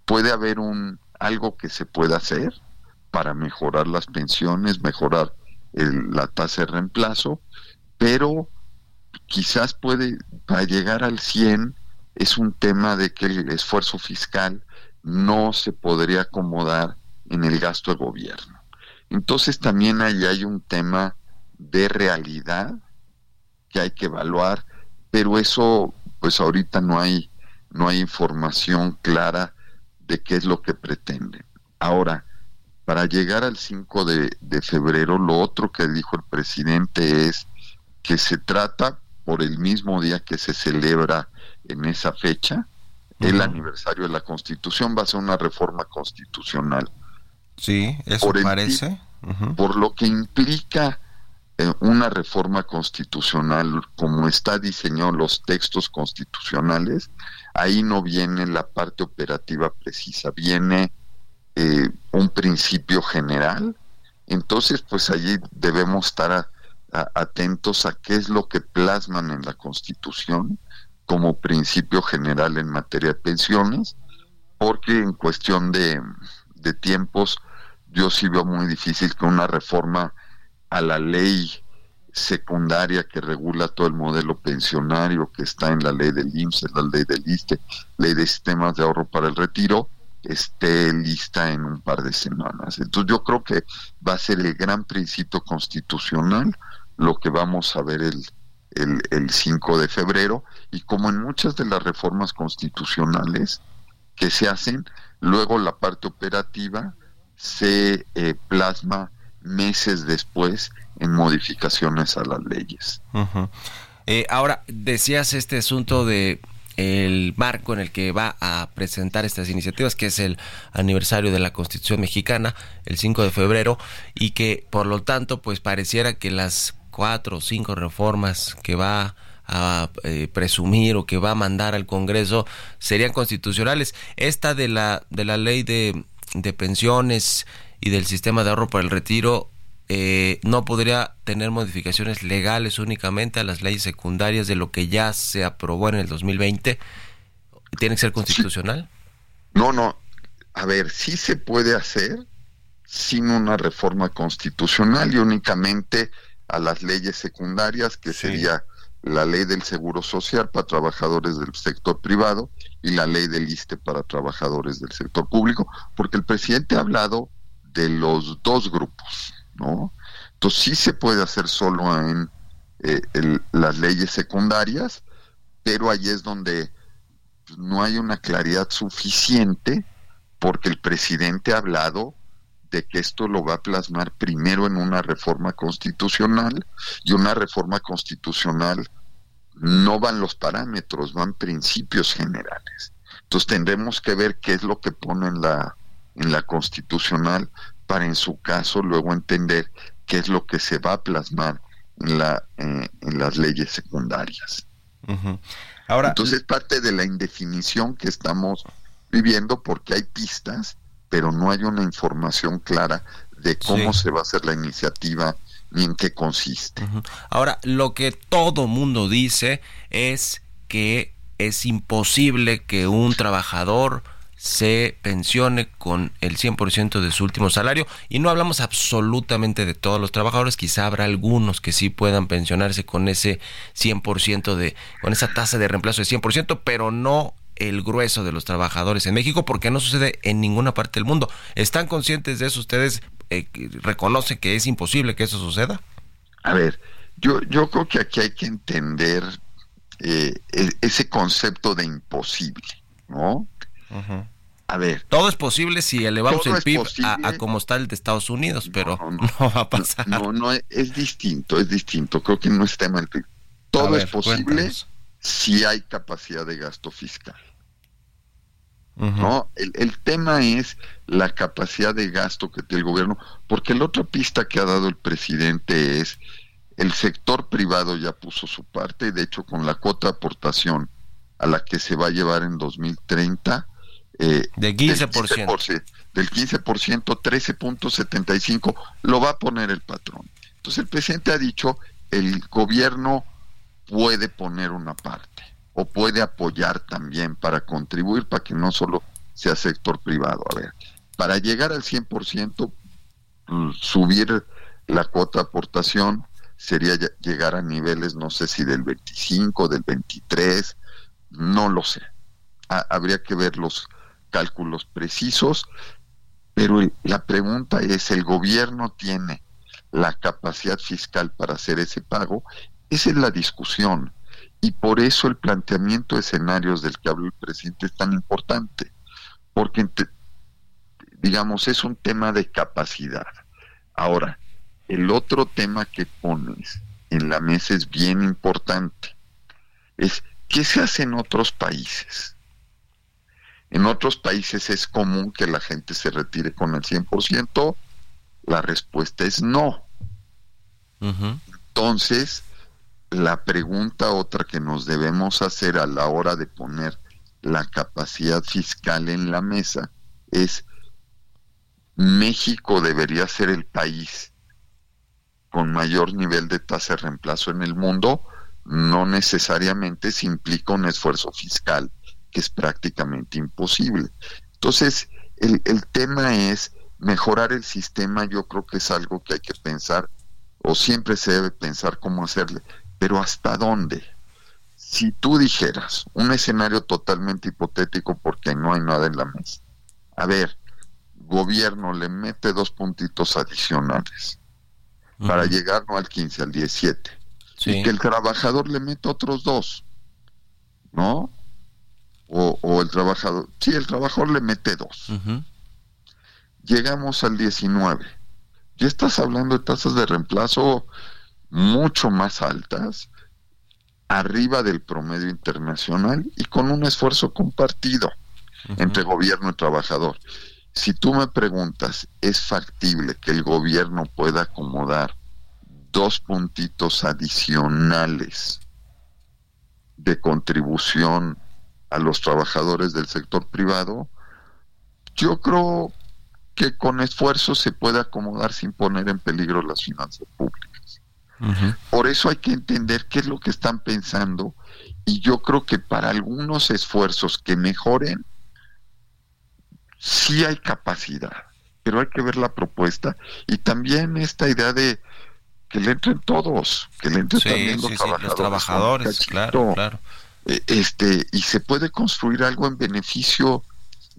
puede 0.05 0.33
haber 0.33 0.59
un 0.59 0.99
algo 1.19 1.57
que 1.57 1.69
se 1.69 1.87
pueda 1.87 2.17
hacer 2.17 2.53
para 3.13 3.35
mejorar 3.35 3.87
las 3.87 4.07
pensiones, 4.07 4.83
mejorar 4.83 5.33
la 5.73 6.27
tasa 6.27 6.63
de 6.63 6.73
reemplazo, 6.73 7.41
pero 8.03 8.49
quizás 9.27 9.75
puede, 9.75 10.19
para 10.45 10.65
llegar 10.65 11.05
al 11.05 11.21
100, 11.21 11.77
es 12.17 12.37
un 12.37 12.53
tema 12.53 12.97
de 12.97 13.15
que 13.15 13.27
el 13.27 13.49
esfuerzo 13.51 13.97
fiscal 13.97 14.65
no 15.05 15.53
se 15.53 15.73
podría 15.73 16.23
acomodar 16.23 16.97
en 17.31 17.45
el 17.45 17.61
gasto 17.61 17.93
del 17.93 17.99
gobierno. 17.99 18.61
Entonces 19.09 19.61
también 19.61 20.01
ahí 20.01 20.25
hay 20.25 20.43
un 20.43 20.61
tema 20.61 21.15
de 21.59 21.87
realidad 21.87 22.75
que 23.69 23.79
hay 23.79 23.93
que 23.93 24.07
evaluar, 24.07 24.67
pero 25.13 25.39
eso 25.39 25.95
pues 26.19 26.41
ahorita 26.41 26.81
no 26.81 26.99
hay 26.99 27.31
no 27.71 27.87
hay 27.87 28.01
información 28.01 28.99
clara 29.01 29.55
de 30.01 30.21
qué 30.21 30.35
es 30.35 30.45
lo 30.45 30.61
que 30.61 30.75
pretenden. 30.75 31.47
Ahora, 31.79 32.27
para 32.85 33.07
llegar 33.07 33.45
al 33.45 33.57
5 33.57 34.05
de, 34.05 34.37
de 34.41 34.61
febrero, 34.61 35.19
lo 35.19 35.39
otro 35.39 35.71
que 35.71 35.87
dijo 35.87 36.17
el 36.17 36.25
presidente 36.25 37.29
es 37.29 37.47
que 38.03 38.19
se 38.19 38.39
trata 38.39 38.99
por 39.25 39.43
el 39.43 39.59
mismo 39.59 40.01
día 40.01 40.21
que 40.21 40.39
se 40.39 40.53
celebra 40.53 41.29
en 41.69 41.85
esa 41.85 42.13
fecha 42.13 42.67
el 43.29 43.41
aniversario 43.41 44.05
de 44.05 44.13
la 44.13 44.21
Constitución, 44.21 44.97
va 44.99 45.03
a 45.03 45.07
ser 45.07 45.21
una 45.21 45.37
reforma 45.37 45.85
constitucional. 45.85 46.91
Sí, 47.57 47.97
eso 48.07 48.33
parece. 48.43 49.01
Por 49.57 49.77
lo 49.77 49.95
que 49.95 50.07
implica 50.07 50.99
eh, 51.59 51.73
una 51.81 52.09
reforma 52.09 52.65
constitucional, 52.65 53.83
como 53.95 54.27
está 54.27 54.59
diseñado 54.59 55.13
los 55.13 55.43
textos 55.43 55.89
constitucionales, 55.89 57.11
ahí 57.55 57.83
no 57.85 58.03
viene 58.03 58.47
la 58.47 58.67
parte 58.67 59.05
operativa 59.05 59.73
precisa, 59.73 60.33
viene 60.33 60.93
eh, 61.55 61.89
un 62.11 62.29
principio 62.31 63.03
general. 63.03 63.77
Entonces, 64.27 64.83
pues 64.83 65.11
allí 65.11 65.37
debemos 65.53 66.07
estar 66.07 66.33
a, 66.33 66.49
atentos 66.93 67.87
a 67.87 67.93
qué 67.93 68.15
es 68.15 68.29
lo 68.29 68.49
que 68.49 68.61
plasman 68.61 69.31
en 69.31 69.43
la 69.43 69.55
Constitución 69.55 70.59
como 71.07 71.41
principio 71.41 72.03
general 72.03 72.59
en 72.59 72.69
materia 72.69 73.11
de 73.11 73.15
pensiones, 73.15 73.97
porque 74.59 74.99
en 74.99 75.13
cuestión 75.13 75.73
de, 75.73 76.01
de 76.55 76.73
tiempos 76.75 77.39
yo 77.91 78.11
sí 78.11 78.29
veo 78.29 78.45
muy 78.45 78.67
difícil 78.67 79.15
que 79.15 79.25
una 79.25 79.47
reforma 79.47 80.15
a 80.71 80.81
la 80.81 80.99
ley 80.99 81.51
secundaria 82.13 83.05
que 83.05 83.21
regula 83.21 83.69
todo 83.69 83.87
el 83.87 83.95
modelo 83.95 84.39
pensionario 84.39 85.31
que 85.33 85.43
está 85.43 85.73
en 85.73 85.81
la 85.81 85.93
ley 85.93 86.13
del 86.13 86.31
IMSS, 86.35 86.73
la 86.75 86.83
ley 86.93 87.05
del 87.05 87.23
ISTE, 87.27 87.59
ley 87.97 88.15
de 88.15 88.27
sistemas 88.27 88.77
de 88.77 88.83
ahorro 88.83 89.07
para 89.07 89.29
el 89.29 89.37
retiro, 89.37 89.89
esté 90.23 90.93
lista 90.93 91.51
en 91.51 91.65
un 91.65 91.81
par 91.81 92.03
de 92.03 92.13
semanas. 92.13 92.79
Entonces 92.79 93.11
yo 93.11 93.25
creo 93.25 93.43
que 93.43 93.65
va 94.07 94.15
a 94.15 94.19
ser 94.19 94.41
el 94.41 94.55
gran 94.55 94.85
principio 94.85 95.41
constitucional 95.43 96.57
lo 96.97 97.17
que 97.17 97.31
vamos 97.31 97.75
a 97.77 97.83
ver 97.83 98.03
el, 98.03 98.25
el, 99.11 99.31
5 99.31 99.79
de 99.79 99.89
febrero 99.89 100.45
y 100.71 100.81
como 100.81 101.09
en 101.09 101.23
muchas 101.23 101.57
de 101.57 101.67
las 101.67 101.83
reformas 101.83 102.33
constitucionales 102.33 103.61
que 104.17 104.31
se 104.31 104.49
hacen, 104.49 104.85
luego 105.21 105.59
la 105.59 105.77
parte 105.77 106.09
operativa 106.09 106.95
se 107.37 108.07
eh, 108.15 108.35
plasma 108.49 109.11
meses 109.41 110.07
después 110.07 110.71
en 111.01 111.13
modificaciones 111.13 112.17
a 112.17 112.25
las 112.25 112.41
leyes. 112.45 113.03
Eh, 114.07 114.27
ahora, 114.29 114.63
decías 114.69 115.33
este 115.33 115.59
asunto 115.59 116.05
de 116.05 116.41
el 116.77 117.35
marco 117.37 117.75
en 117.75 117.81
el 117.81 117.91
que 117.91 118.13
va 118.13 118.37
a 118.41 118.71
presentar 118.75 119.25
estas 119.25 119.49
iniciativas, 119.49 119.95
que 119.95 120.07
es 120.07 120.19
el 120.19 120.39
aniversario 120.73 121.31
de 121.31 121.39
la 121.39 121.53
Constitución 121.53 122.01
mexicana, 122.01 122.55
el 122.87 122.99
5 122.99 123.25
de 123.25 123.31
febrero, 123.31 123.79
y 124.15 124.31
que 124.31 124.67
por 124.71 124.87
lo 124.87 125.03
tanto, 125.03 125.43
pues 125.43 125.61
pareciera 125.61 126.15
que 126.15 126.31
las 126.31 126.75
cuatro 126.93 127.39
o 127.39 127.41
cinco 127.41 127.75
reformas 127.75 128.57
que 128.63 128.77
va 128.77 129.17
a 129.45 129.91
eh, 130.05 130.29
presumir 130.33 130.95
o 130.95 131.05
que 131.05 131.19
va 131.19 131.33
a 131.33 131.35
mandar 131.35 131.75
al 131.75 131.87
Congreso 131.87 132.47
serían 132.79 133.13
constitucionales. 133.13 133.97
Esta 134.17 134.55
de 134.55 134.69
la 134.69 135.05
de 135.11 135.25
la 135.25 135.37
ley 135.37 135.65
de, 135.65 136.05
de 136.35 136.53
pensiones 136.53 137.47
y 137.81 137.91
del 137.91 138.07
sistema 138.07 138.45
de 138.45 138.51
ahorro 138.51 138.69
para 138.69 138.85
el 138.85 138.91
retiro 138.91 139.51
eh, 139.89 140.41
no 140.43 140.65
podría 140.65 141.17
tener 141.25 141.51
modificaciones 141.51 142.23
legales 142.23 142.79
únicamente 142.79 143.41
a 143.41 143.45
las 143.45 143.61
leyes 143.61 143.83
secundarias 143.83 144.47
de 144.47 144.55
lo 144.55 144.71
que 144.71 144.89
ya 144.89 145.13
se 145.13 145.45
aprobó 145.45 145.89
en 145.89 145.97
el 145.97 146.07
2020? 146.07 146.79
¿Tiene 147.79 147.95
que 147.97 148.01
ser 148.01 148.13
constitucional? 148.13 148.89
No, 149.53 149.73
no. 149.73 149.99
A 150.55 150.67
ver, 150.67 150.89
sí 150.89 151.17
se 151.17 151.37
puede 151.37 151.75
hacer 151.75 152.27
sin 152.87 153.31
una 153.31 153.57
reforma 153.57 154.09
constitucional 154.09 155.13
y 155.13 155.19
únicamente 155.19 156.11
a 156.53 156.59
las 156.59 156.83
leyes 156.83 157.17
secundarias, 157.17 157.97
que 157.97 158.13
sería 158.13 158.65
la 159.03 159.25
ley 159.25 159.45
del 159.45 159.63
Seguro 159.63 160.03
Social 160.03 160.51
para 160.51 160.67
trabajadores 160.67 161.39
del 161.39 161.55
sector 161.55 162.01
privado 162.01 162.51
y 162.83 162.93
la 162.93 163.07
ley 163.07 163.27
del 163.27 163.49
ISTE 163.49 163.77
para 163.77 164.03
trabajadores 164.03 164.79
del 164.81 164.93
sector 164.93 165.29
público, 165.29 165.67
porque 165.97 166.19
el 166.19 166.25
presidente 166.25 166.77
ha 166.77 166.81
hablado 166.81 167.29
de 167.73 167.89
los 167.89 168.41
dos 168.43 168.71
grupos. 168.71 169.35
¿no? 169.55 169.93
Entonces 170.35 170.63
sí 170.63 170.75
se 170.75 170.93
puede 170.93 171.23
hacer 171.23 171.49
solo 171.49 171.99
en 171.99 172.31
eh, 172.81 173.01
las 173.53 173.79
leyes 173.79 174.11
secundarias, 174.11 175.03
pero 175.63 175.91
ahí 175.91 176.09
es 176.09 176.23
donde 176.23 176.71
pues, 177.47 177.59
no 177.59 177.83
hay 177.83 177.99
una 177.99 178.19
claridad 178.19 178.69
suficiente 178.71 179.85
porque 180.39 180.69
el 180.69 180.81
presidente 180.81 181.55
ha 181.55 181.59
hablado 181.59 182.15
de 182.73 182.85
que 182.85 182.99
esto 182.99 183.29
lo 183.29 183.45
va 183.45 183.55
a 183.55 183.63
plasmar 183.63 184.11
primero 184.13 184.67
en 184.67 184.77
una 184.77 185.03
reforma 185.03 185.53
constitucional 185.53 186.67
y 187.05 187.13
una 187.13 187.35
reforma 187.35 187.79
constitucional 187.79 188.89
no 189.55 190.01
van 190.01 190.19
los 190.19 190.35
parámetros, 190.35 191.13
van 191.13 191.35
principios 191.35 192.15
generales. 192.15 192.93
Entonces 193.23 193.47
tendremos 193.47 194.01
que 194.01 194.15
ver 194.15 194.41
qué 194.41 194.55
es 194.55 194.65
lo 194.65 194.81
que 194.81 194.91
pone 194.91 195.29
en 195.29 195.41
la 195.41 195.77
en 196.15 196.33
la 196.33 196.43
constitucional 196.43 197.49
para 197.87 198.05
en 198.05 198.15
su 198.15 198.41
caso 198.41 198.83
luego 198.83 199.13
entender 199.13 199.71
qué 200.07 200.19
es 200.19 200.29
lo 200.29 200.47
que 200.47 200.59
se 200.59 200.79
va 200.79 200.95
a 200.95 201.03
plasmar 201.03 201.61
en, 202.01 202.19
la, 202.19 202.45
eh, 202.57 202.89
en 203.01 203.19
las 203.19 203.37
leyes 203.37 203.71
secundarias. 203.71 204.67
Ahora, 205.89 206.09
Entonces 206.09 206.43
parte 206.43 206.81
de 206.81 206.93
la 206.93 207.05
indefinición 207.05 207.97
que 207.97 208.09
estamos 208.09 208.65
viviendo 209.11 209.63
porque 209.63 209.95
hay 209.95 210.03
pistas, 210.03 210.77
pero 211.13 211.31
no 211.31 211.51
hay 211.51 211.63
una 211.63 211.83
información 211.83 212.59
clara 212.59 213.05
de 213.37 213.59
cómo 213.59 213.93
se 213.93 214.11
va 214.11 214.21
a 214.21 214.23
hacer 214.23 214.47
la 214.47 214.55
iniciativa 214.55 215.37
ni 215.71 215.85
en 215.85 215.95
qué 215.95 216.15
consiste. 216.15 216.83
Ahora, 217.29 217.59
lo 217.65 217.93
que 217.93 218.13
todo 218.13 218.67
mundo 218.67 219.11
dice 219.11 219.61
es 219.91 220.41
que 220.69 221.15
es 221.37 221.67
imposible 221.67 222.65
que 222.65 222.87
un 222.87 223.15
trabajador 223.15 224.03
se 224.37 224.97
pensione 225.03 225.69
con 225.77 226.13
el 226.23 226.39
100% 226.39 227.01
de 227.01 227.13
su 227.13 227.25
último 227.25 227.51
salario 227.51 227.87
y 228.09 228.19
no 228.19 228.31
hablamos 228.31 228.61
absolutamente 228.61 229.67
de 229.67 229.75
todos 229.75 230.01
los 230.01 230.13
trabajadores, 230.13 230.57
quizá 230.57 230.87
habrá 230.87 231.05
algunos 231.05 231.61
que 231.61 231.73
sí 231.73 231.91
puedan 231.91 232.27
pensionarse 232.27 232.87
con 232.87 233.07
ese 233.09 233.39
100% 233.77 234.55
de 234.55 234.75
con 235.03 235.13
esa 235.13 235.35
tasa 235.35 235.59
de 235.59 235.69
reemplazo 235.69 236.01
de 236.01 236.07
100%, 236.07 236.63
pero 236.65 236.91
no 236.91 237.35
el 237.69 237.83
grueso 237.83 238.25
de 238.25 238.33
los 238.33 238.45
trabajadores 238.45 239.07
en 239.07 239.15
México 239.15 239.45
porque 239.45 239.71
no 239.71 239.81
sucede 239.81 240.19
en 240.23 240.41
ninguna 240.41 240.75
parte 240.75 240.99
del 240.99 241.05
mundo. 241.05 241.31
¿Están 241.55 241.87
conscientes 241.87 242.39
de 242.39 242.47
eso 242.47 242.61
ustedes? 242.61 243.03
Eh, 243.31 243.49
¿Reconocen 243.83 244.39
que 244.39 244.57
es 244.57 244.67
imposible 244.67 245.15
que 245.15 245.25
eso 245.25 245.39
suceda? 245.39 245.81
A 246.43 246.55
ver, 246.55 246.81
yo, 247.17 247.41
yo 247.43 247.71
creo 247.71 247.87
que 247.87 248.01
aquí 248.01 248.21
hay 248.21 248.31
que 248.31 248.47
entender 248.47 249.23
eh, 250.01 250.35
ese 250.81 251.09
concepto 251.09 251.75
de 251.75 251.85
imposible, 251.85 252.67
¿no? 253.09 253.47
A 254.67 254.77
ver. 254.79 255.05
Todo 255.09 255.29
es 255.29 255.37
posible 255.37 255.83
si 255.83 256.05
elevamos 256.05 256.47
el 256.47 256.63
PIB 256.63 256.83
a, 257.05 257.37
como 257.37 257.59
está 257.59 257.77
el 257.77 257.87
de 257.87 257.95
Estados 257.95 258.31
Unidos, 258.31 258.71
pero 258.73 258.99
no, 259.11 259.53
va 259.55 259.63
a 259.63 259.71
pasar. 259.71 260.09
No, 260.09 260.33
no, 260.33 260.51
es 260.53 260.95
distinto, 260.95 261.61
es 261.61 261.69
distinto. 261.69 262.23
Creo 262.23 262.41
que 262.41 262.49
no 262.49 262.65
es 262.65 262.77
tema 262.77 262.99
del 262.99 263.09
PIB. 263.09 263.25
Todo 263.71 263.97
es 263.97 264.07
posible 264.07 264.71
si 265.21 265.65
hay 265.65 265.81
capacidad 265.83 266.45
de 266.45 266.57
gasto 266.57 266.91
fiscal. 266.91 267.37
¿No? 268.97 269.51
El, 269.57 269.73
el, 269.75 269.99
tema 269.99 270.43
es 270.43 270.77
la 271.07 271.31
capacidad 271.35 271.95
de 271.95 272.11
gasto 272.11 272.51
que 272.51 272.63
tiene 272.63 272.81
el 272.81 272.85
gobierno, 272.85 273.19
porque 273.47 273.75
la 273.75 273.87
otra 273.87 274.05
pista 274.05 274.47
que 274.47 274.61
ha 274.61 274.65
dado 274.65 274.87
el 274.89 274.97
presidente 274.97 276.01
es 276.01 276.19
el 276.77 276.93
sector 276.93 277.49
privado 277.49 277.97
ya 277.97 278.13
puso 278.13 278.47
su 278.47 278.65
parte, 278.65 279.13
de 279.13 279.23
hecho 279.23 279.45
con 279.45 279.67
la 279.67 279.75
cuota 279.75 280.09
de 280.09 280.17
aportación 280.17 280.89
a 281.39 281.47
la 281.47 281.65
que 281.65 281.79
se 281.79 281.97
va 281.97 282.09
a 282.09 282.11
llevar 282.11 282.43
en 282.43 282.59
2030, 282.59 283.67
eh, 284.19 284.49
de 284.57 284.77
15%. 284.77 285.83
Del 286.13 286.29
15%, 286.29 287.05
13.75 287.23 288.75
lo 289.03 289.21
va 289.21 289.31
a 289.31 289.39
poner 289.39 289.71
el 289.71 289.81
patrón. 289.81 290.29
Entonces 290.57 290.83
el 290.83 290.89
presidente 290.89 291.33
ha 291.33 291.39
dicho, 291.39 291.79
el 292.11 292.39
gobierno 292.51 293.25
puede 293.87 294.29
poner 294.29 294.73
una 294.73 294.95
parte 294.95 295.52
o 295.75 295.85
puede 295.85 296.23
apoyar 296.23 296.81
también 296.81 297.37
para 297.37 297.65
contribuir 297.65 298.29
para 298.29 298.43
que 298.43 298.55
no 298.55 298.73
solo 298.73 299.03
sea 299.35 299.57
sector 299.57 300.01
privado. 300.01 300.45
A 300.51 300.57
ver, 300.57 300.75
para 301.17 301.39
llegar 301.39 301.73
al 301.73 301.83
100%, 301.83 302.73
mm, 303.49 303.71
subir 303.73 304.45
la 304.87 305.05
cuota 305.05 305.39
de 305.39 305.45
aportación 305.45 306.27
sería 306.57 306.97
llegar 307.21 307.55
a 307.55 307.63
niveles, 307.63 308.15
no 308.15 308.31
sé 308.31 308.47
si 308.47 308.65
del 308.65 308.83
25, 308.83 309.69
del 309.69 309.83
23, 309.87 310.77
no 311.31 311.69
lo 311.69 311.83
sé. 311.83 312.03
habría 312.89 313.23
que 313.23 313.35
ver 313.35 313.59
los 313.59 313.87
cálculos 314.31 314.87
precisos, 314.87 315.67
pero 316.55 316.81
la 317.03 317.27
pregunta 317.27 317.81
es, 317.81 318.11
¿el 318.11 318.25
gobierno 318.25 318.93
tiene 318.93 319.43
la 319.91 320.15
capacidad 320.15 320.79
fiscal 320.79 321.31
para 321.33 321.55
hacer 321.55 321.79
ese 321.79 322.01
pago? 322.01 322.45
Esa 322.89 323.11
es 323.11 323.17
la 323.17 323.31
discusión. 323.31 324.13
Y 324.65 324.71
por 324.71 325.01
eso 325.01 325.27
el 325.27 325.37
planteamiento 325.37 326.15
de 326.15 326.21
escenarios 326.21 326.83
del 326.83 326.97
que 326.97 327.11
habló 327.11 327.27
el 327.27 327.33
presidente 327.33 327.87
es 327.87 327.95
tan 327.95 328.13
importante, 328.13 328.93
porque, 329.53 329.89
digamos, 331.19 331.67
es 331.67 331.83
un 331.83 331.97
tema 331.97 332.31
de 332.33 332.49
capacidad. 332.49 333.27
Ahora, 333.93 334.39
el 334.87 335.11
otro 335.11 335.47
tema 335.47 335.85
que 335.85 336.07
pones 336.07 336.81
en 337.11 337.29
la 337.29 337.41
mesa 337.41 337.75
es 337.75 337.91
bien 337.91 338.23
importante. 338.23 339.17
Es, 339.97 340.23
¿qué 340.47 340.63
se 340.63 340.81
hace 340.81 341.03
en 341.03 341.15
otros 341.15 341.51
países? 341.51 342.37
En 343.71 343.85
otros 343.87 344.17
países 344.17 344.71
es 344.71 344.87
común 344.87 345.33
que 345.33 345.49
la 345.49 345.59
gente 345.59 345.93
se 345.93 346.11
retire 346.11 346.55
con 346.55 346.77
el 346.77 346.83
100%. 346.83 347.75
La 348.45 348.63
respuesta 348.63 349.25
es 349.25 349.43
no. 349.43 349.85
Entonces, 351.01 352.45
la 353.13 353.45
pregunta 353.45 354.11
otra 354.11 354.45
que 354.45 354.61
nos 354.61 354.87
debemos 354.87 355.43
hacer 355.43 355.79
a 355.79 355.87
la 355.87 356.07
hora 356.07 356.37
de 356.37 356.47
poner 356.47 356.99
la 357.43 357.65
capacidad 357.65 358.43
fiscal 358.43 359.09
en 359.09 359.31
la 359.31 359.43
mesa 359.43 359.91
es, 360.31 360.65
México 361.97 362.81
debería 362.81 363.29
ser 363.29 363.51
el 363.51 363.67
país 363.67 364.33
con 365.51 365.73
mayor 365.73 366.15
nivel 366.15 366.49
de 366.49 366.59
tasa 366.59 366.95
de 366.95 367.03
reemplazo 367.03 367.51
en 367.51 367.63
el 367.63 367.75
mundo, 367.75 368.25
no 368.65 369.05
necesariamente 369.05 370.11
se 370.11 370.27
implica 370.27 370.73
un 370.73 370.87
esfuerzo 370.87 371.31
fiscal 371.33 371.91
que 372.31 372.41
es 372.41 372.49
prácticamente 372.49 373.37
imposible. 373.37 374.09
Entonces, 374.55 375.11
el, 375.37 375.61
el 375.67 375.87
tema 375.89 376.35
es 376.35 376.73
mejorar 376.99 377.53
el 377.53 377.65
sistema, 377.65 378.25
yo 378.25 378.49
creo 378.49 378.65
que 378.65 378.79
es 378.79 378.91
algo 378.91 379.23
que 379.23 379.35
hay 379.35 379.41
que 379.41 379.55
pensar, 379.63 380.09
o 380.63 380.75
siempre 380.75 381.17
se 381.17 381.33
debe 381.33 381.51
pensar 381.51 381.99
cómo 381.99 382.25
hacerle, 382.25 382.63
pero 383.03 383.19
¿hasta 383.19 383.57
dónde? 383.57 384.01
Si 384.77 385.11
tú 385.11 385.37
dijeras 385.37 386.05
un 386.13 386.31
escenario 386.31 386.85
totalmente 386.85 387.49
hipotético 387.49 388.17
porque 388.17 388.55
no 388.55 388.75
hay 388.75 388.81
nada 388.81 389.09
en 389.09 389.17
la 389.17 389.25
mesa, 389.25 389.61
a 390.17 390.25
ver, 390.25 390.57
gobierno 391.17 391.93
le 391.95 392.09
mete 392.09 392.53
dos 392.53 392.71
puntitos 392.71 393.37
adicionales 393.37 394.39
para 395.19 395.47
llegar 395.47 395.85
no 395.89 395.97
al 395.97 396.09
15, 396.09 396.45
al 396.45 396.53
17, 396.53 397.11
y 397.67 397.83
que 397.83 397.91
el 397.91 397.99
trabajador 397.99 398.69
le 398.69 398.79
mete 398.79 399.09
otros 399.09 399.43
dos, 399.43 399.85
¿no? 400.93 401.29
o, 402.29 402.83
el 402.83 402.89
trabajador, 402.89 403.49
sí, 403.59 403.73
el 403.75 403.89
trabajador 403.89 404.31
le 404.31 404.41
mete 404.41 404.77
dos. 404.77 405.09
Llegamos 406.63 407.25
al 407.25 407.37
19. 407.37 408.07
Ya 408.77 408.87
estás 408.87 409.19
hablando 409.19 409.59
de 409.59 409.65
tasas 409.65 409.97
de 409.97 410.07
reemplazo 410.07 410.87
mucho 411.53 412.11
más 412.11 412.43
altas. 412.43 413.11
arriba 414.09 414.63
del 414.63 414.83
promedio 414.83 415.31
internacional 415.31 416.31
y 416.37 416.45
con 416.45 416.71
un 416.71 416.85
esfuerzo 416.85 417.33
compartido 417.33 418.11
entre 418.77 419.05
gobierno 419.05 419.49
y 419.51 419.55
trabajador. 419.55 420.19
Si 420.75 420.93
tú 420.93 421.15
me 421.15 421.29
preguntas, 421.29 422.09
¿es 422.21 422.43
factible 422.43 423.15
que 423.15 423.31
el 423.31 423.43
gobierno 423.43 424.05
pueda 424.05 424.43
acomodar 424.43 425.17
dos 425.93 426.21
puntitos 426.21 427.05
adicionales 427.05 428.61
de 429.97 430.21
contribución 430.21 431.39
a 431.89 431.99
los 431.99 432.21
trabajadores 432.21 432.93
del 432.93 433.07
sector 433.07 433.47
privado? 433.49 434.11
Yo 435.15 435.41
creo 435.41 435.91
que 436.55 436.77
con 436.77 437.01
esfuerzo 437.01 437.55
se 437.55 437.73
puede 437.73 437.99
acomodar 438.01 438.53
sin 438.53 438.73
poner 438.73 439.09
en 439.09 439.19
peligro 439.19 439.63
las 439.63 439.83
finanzas 439.83 440.29
públicas. 440.37 440.72
Por 441.91 442.07
eso 442.07 442.29
hay 442.29 442.37
que 442.37 442.53
entender 442.53 443.07
qué 443.09 443.19
es 443.21 443.27
lo 443.27 443.41
que 443.41 443.51
están 443.51 443.81
pensando. 443.81 444.55
Y 445.05 445.21
yo 445.21 445.43
creo 445.43 445.65
que 445.65 445.79
para 445.79 446.11
algunos 446.11 446.71
esfuerzos 446.71 447.39
que 447.39 447.57
mejoren, 447.57 448.25
sí 449.99 450.45
hay 450.45 450.57
capacidad, 450.57 451.45
pero 451.83 452.01
hay 452.01 452.07
que 452.07 452.23
ver 452.23 452.37
la 452.37 452.55
propuesta. 452.55 453.17
Y 453.47 453.59
también 453.59 454.17
esta 454.17 454.49
idea 454.49 454.73
de 454.73 455.01
que 455.69 455.81
le 455.81 455.93
entren 455.93 456.21
todos, 456.21 456.89
que 457.01 457.11
le 457.11 457.21
entren 457.21 457.43
también 457.43 457.81
los, 457.81 458.35
trabajadores, 458.37 459.19
claro, 459.27 459.73
claro. 459.75 459.99
Eh, 460.45 460.61
este 460.67 461.27
y 461.33 461.41
se 461.41 461.61
puede 461.61 461.91
construir 461.91 462.43
algo 462.43 462.67
en 462.67 462.77
beneficio 462.77 463.65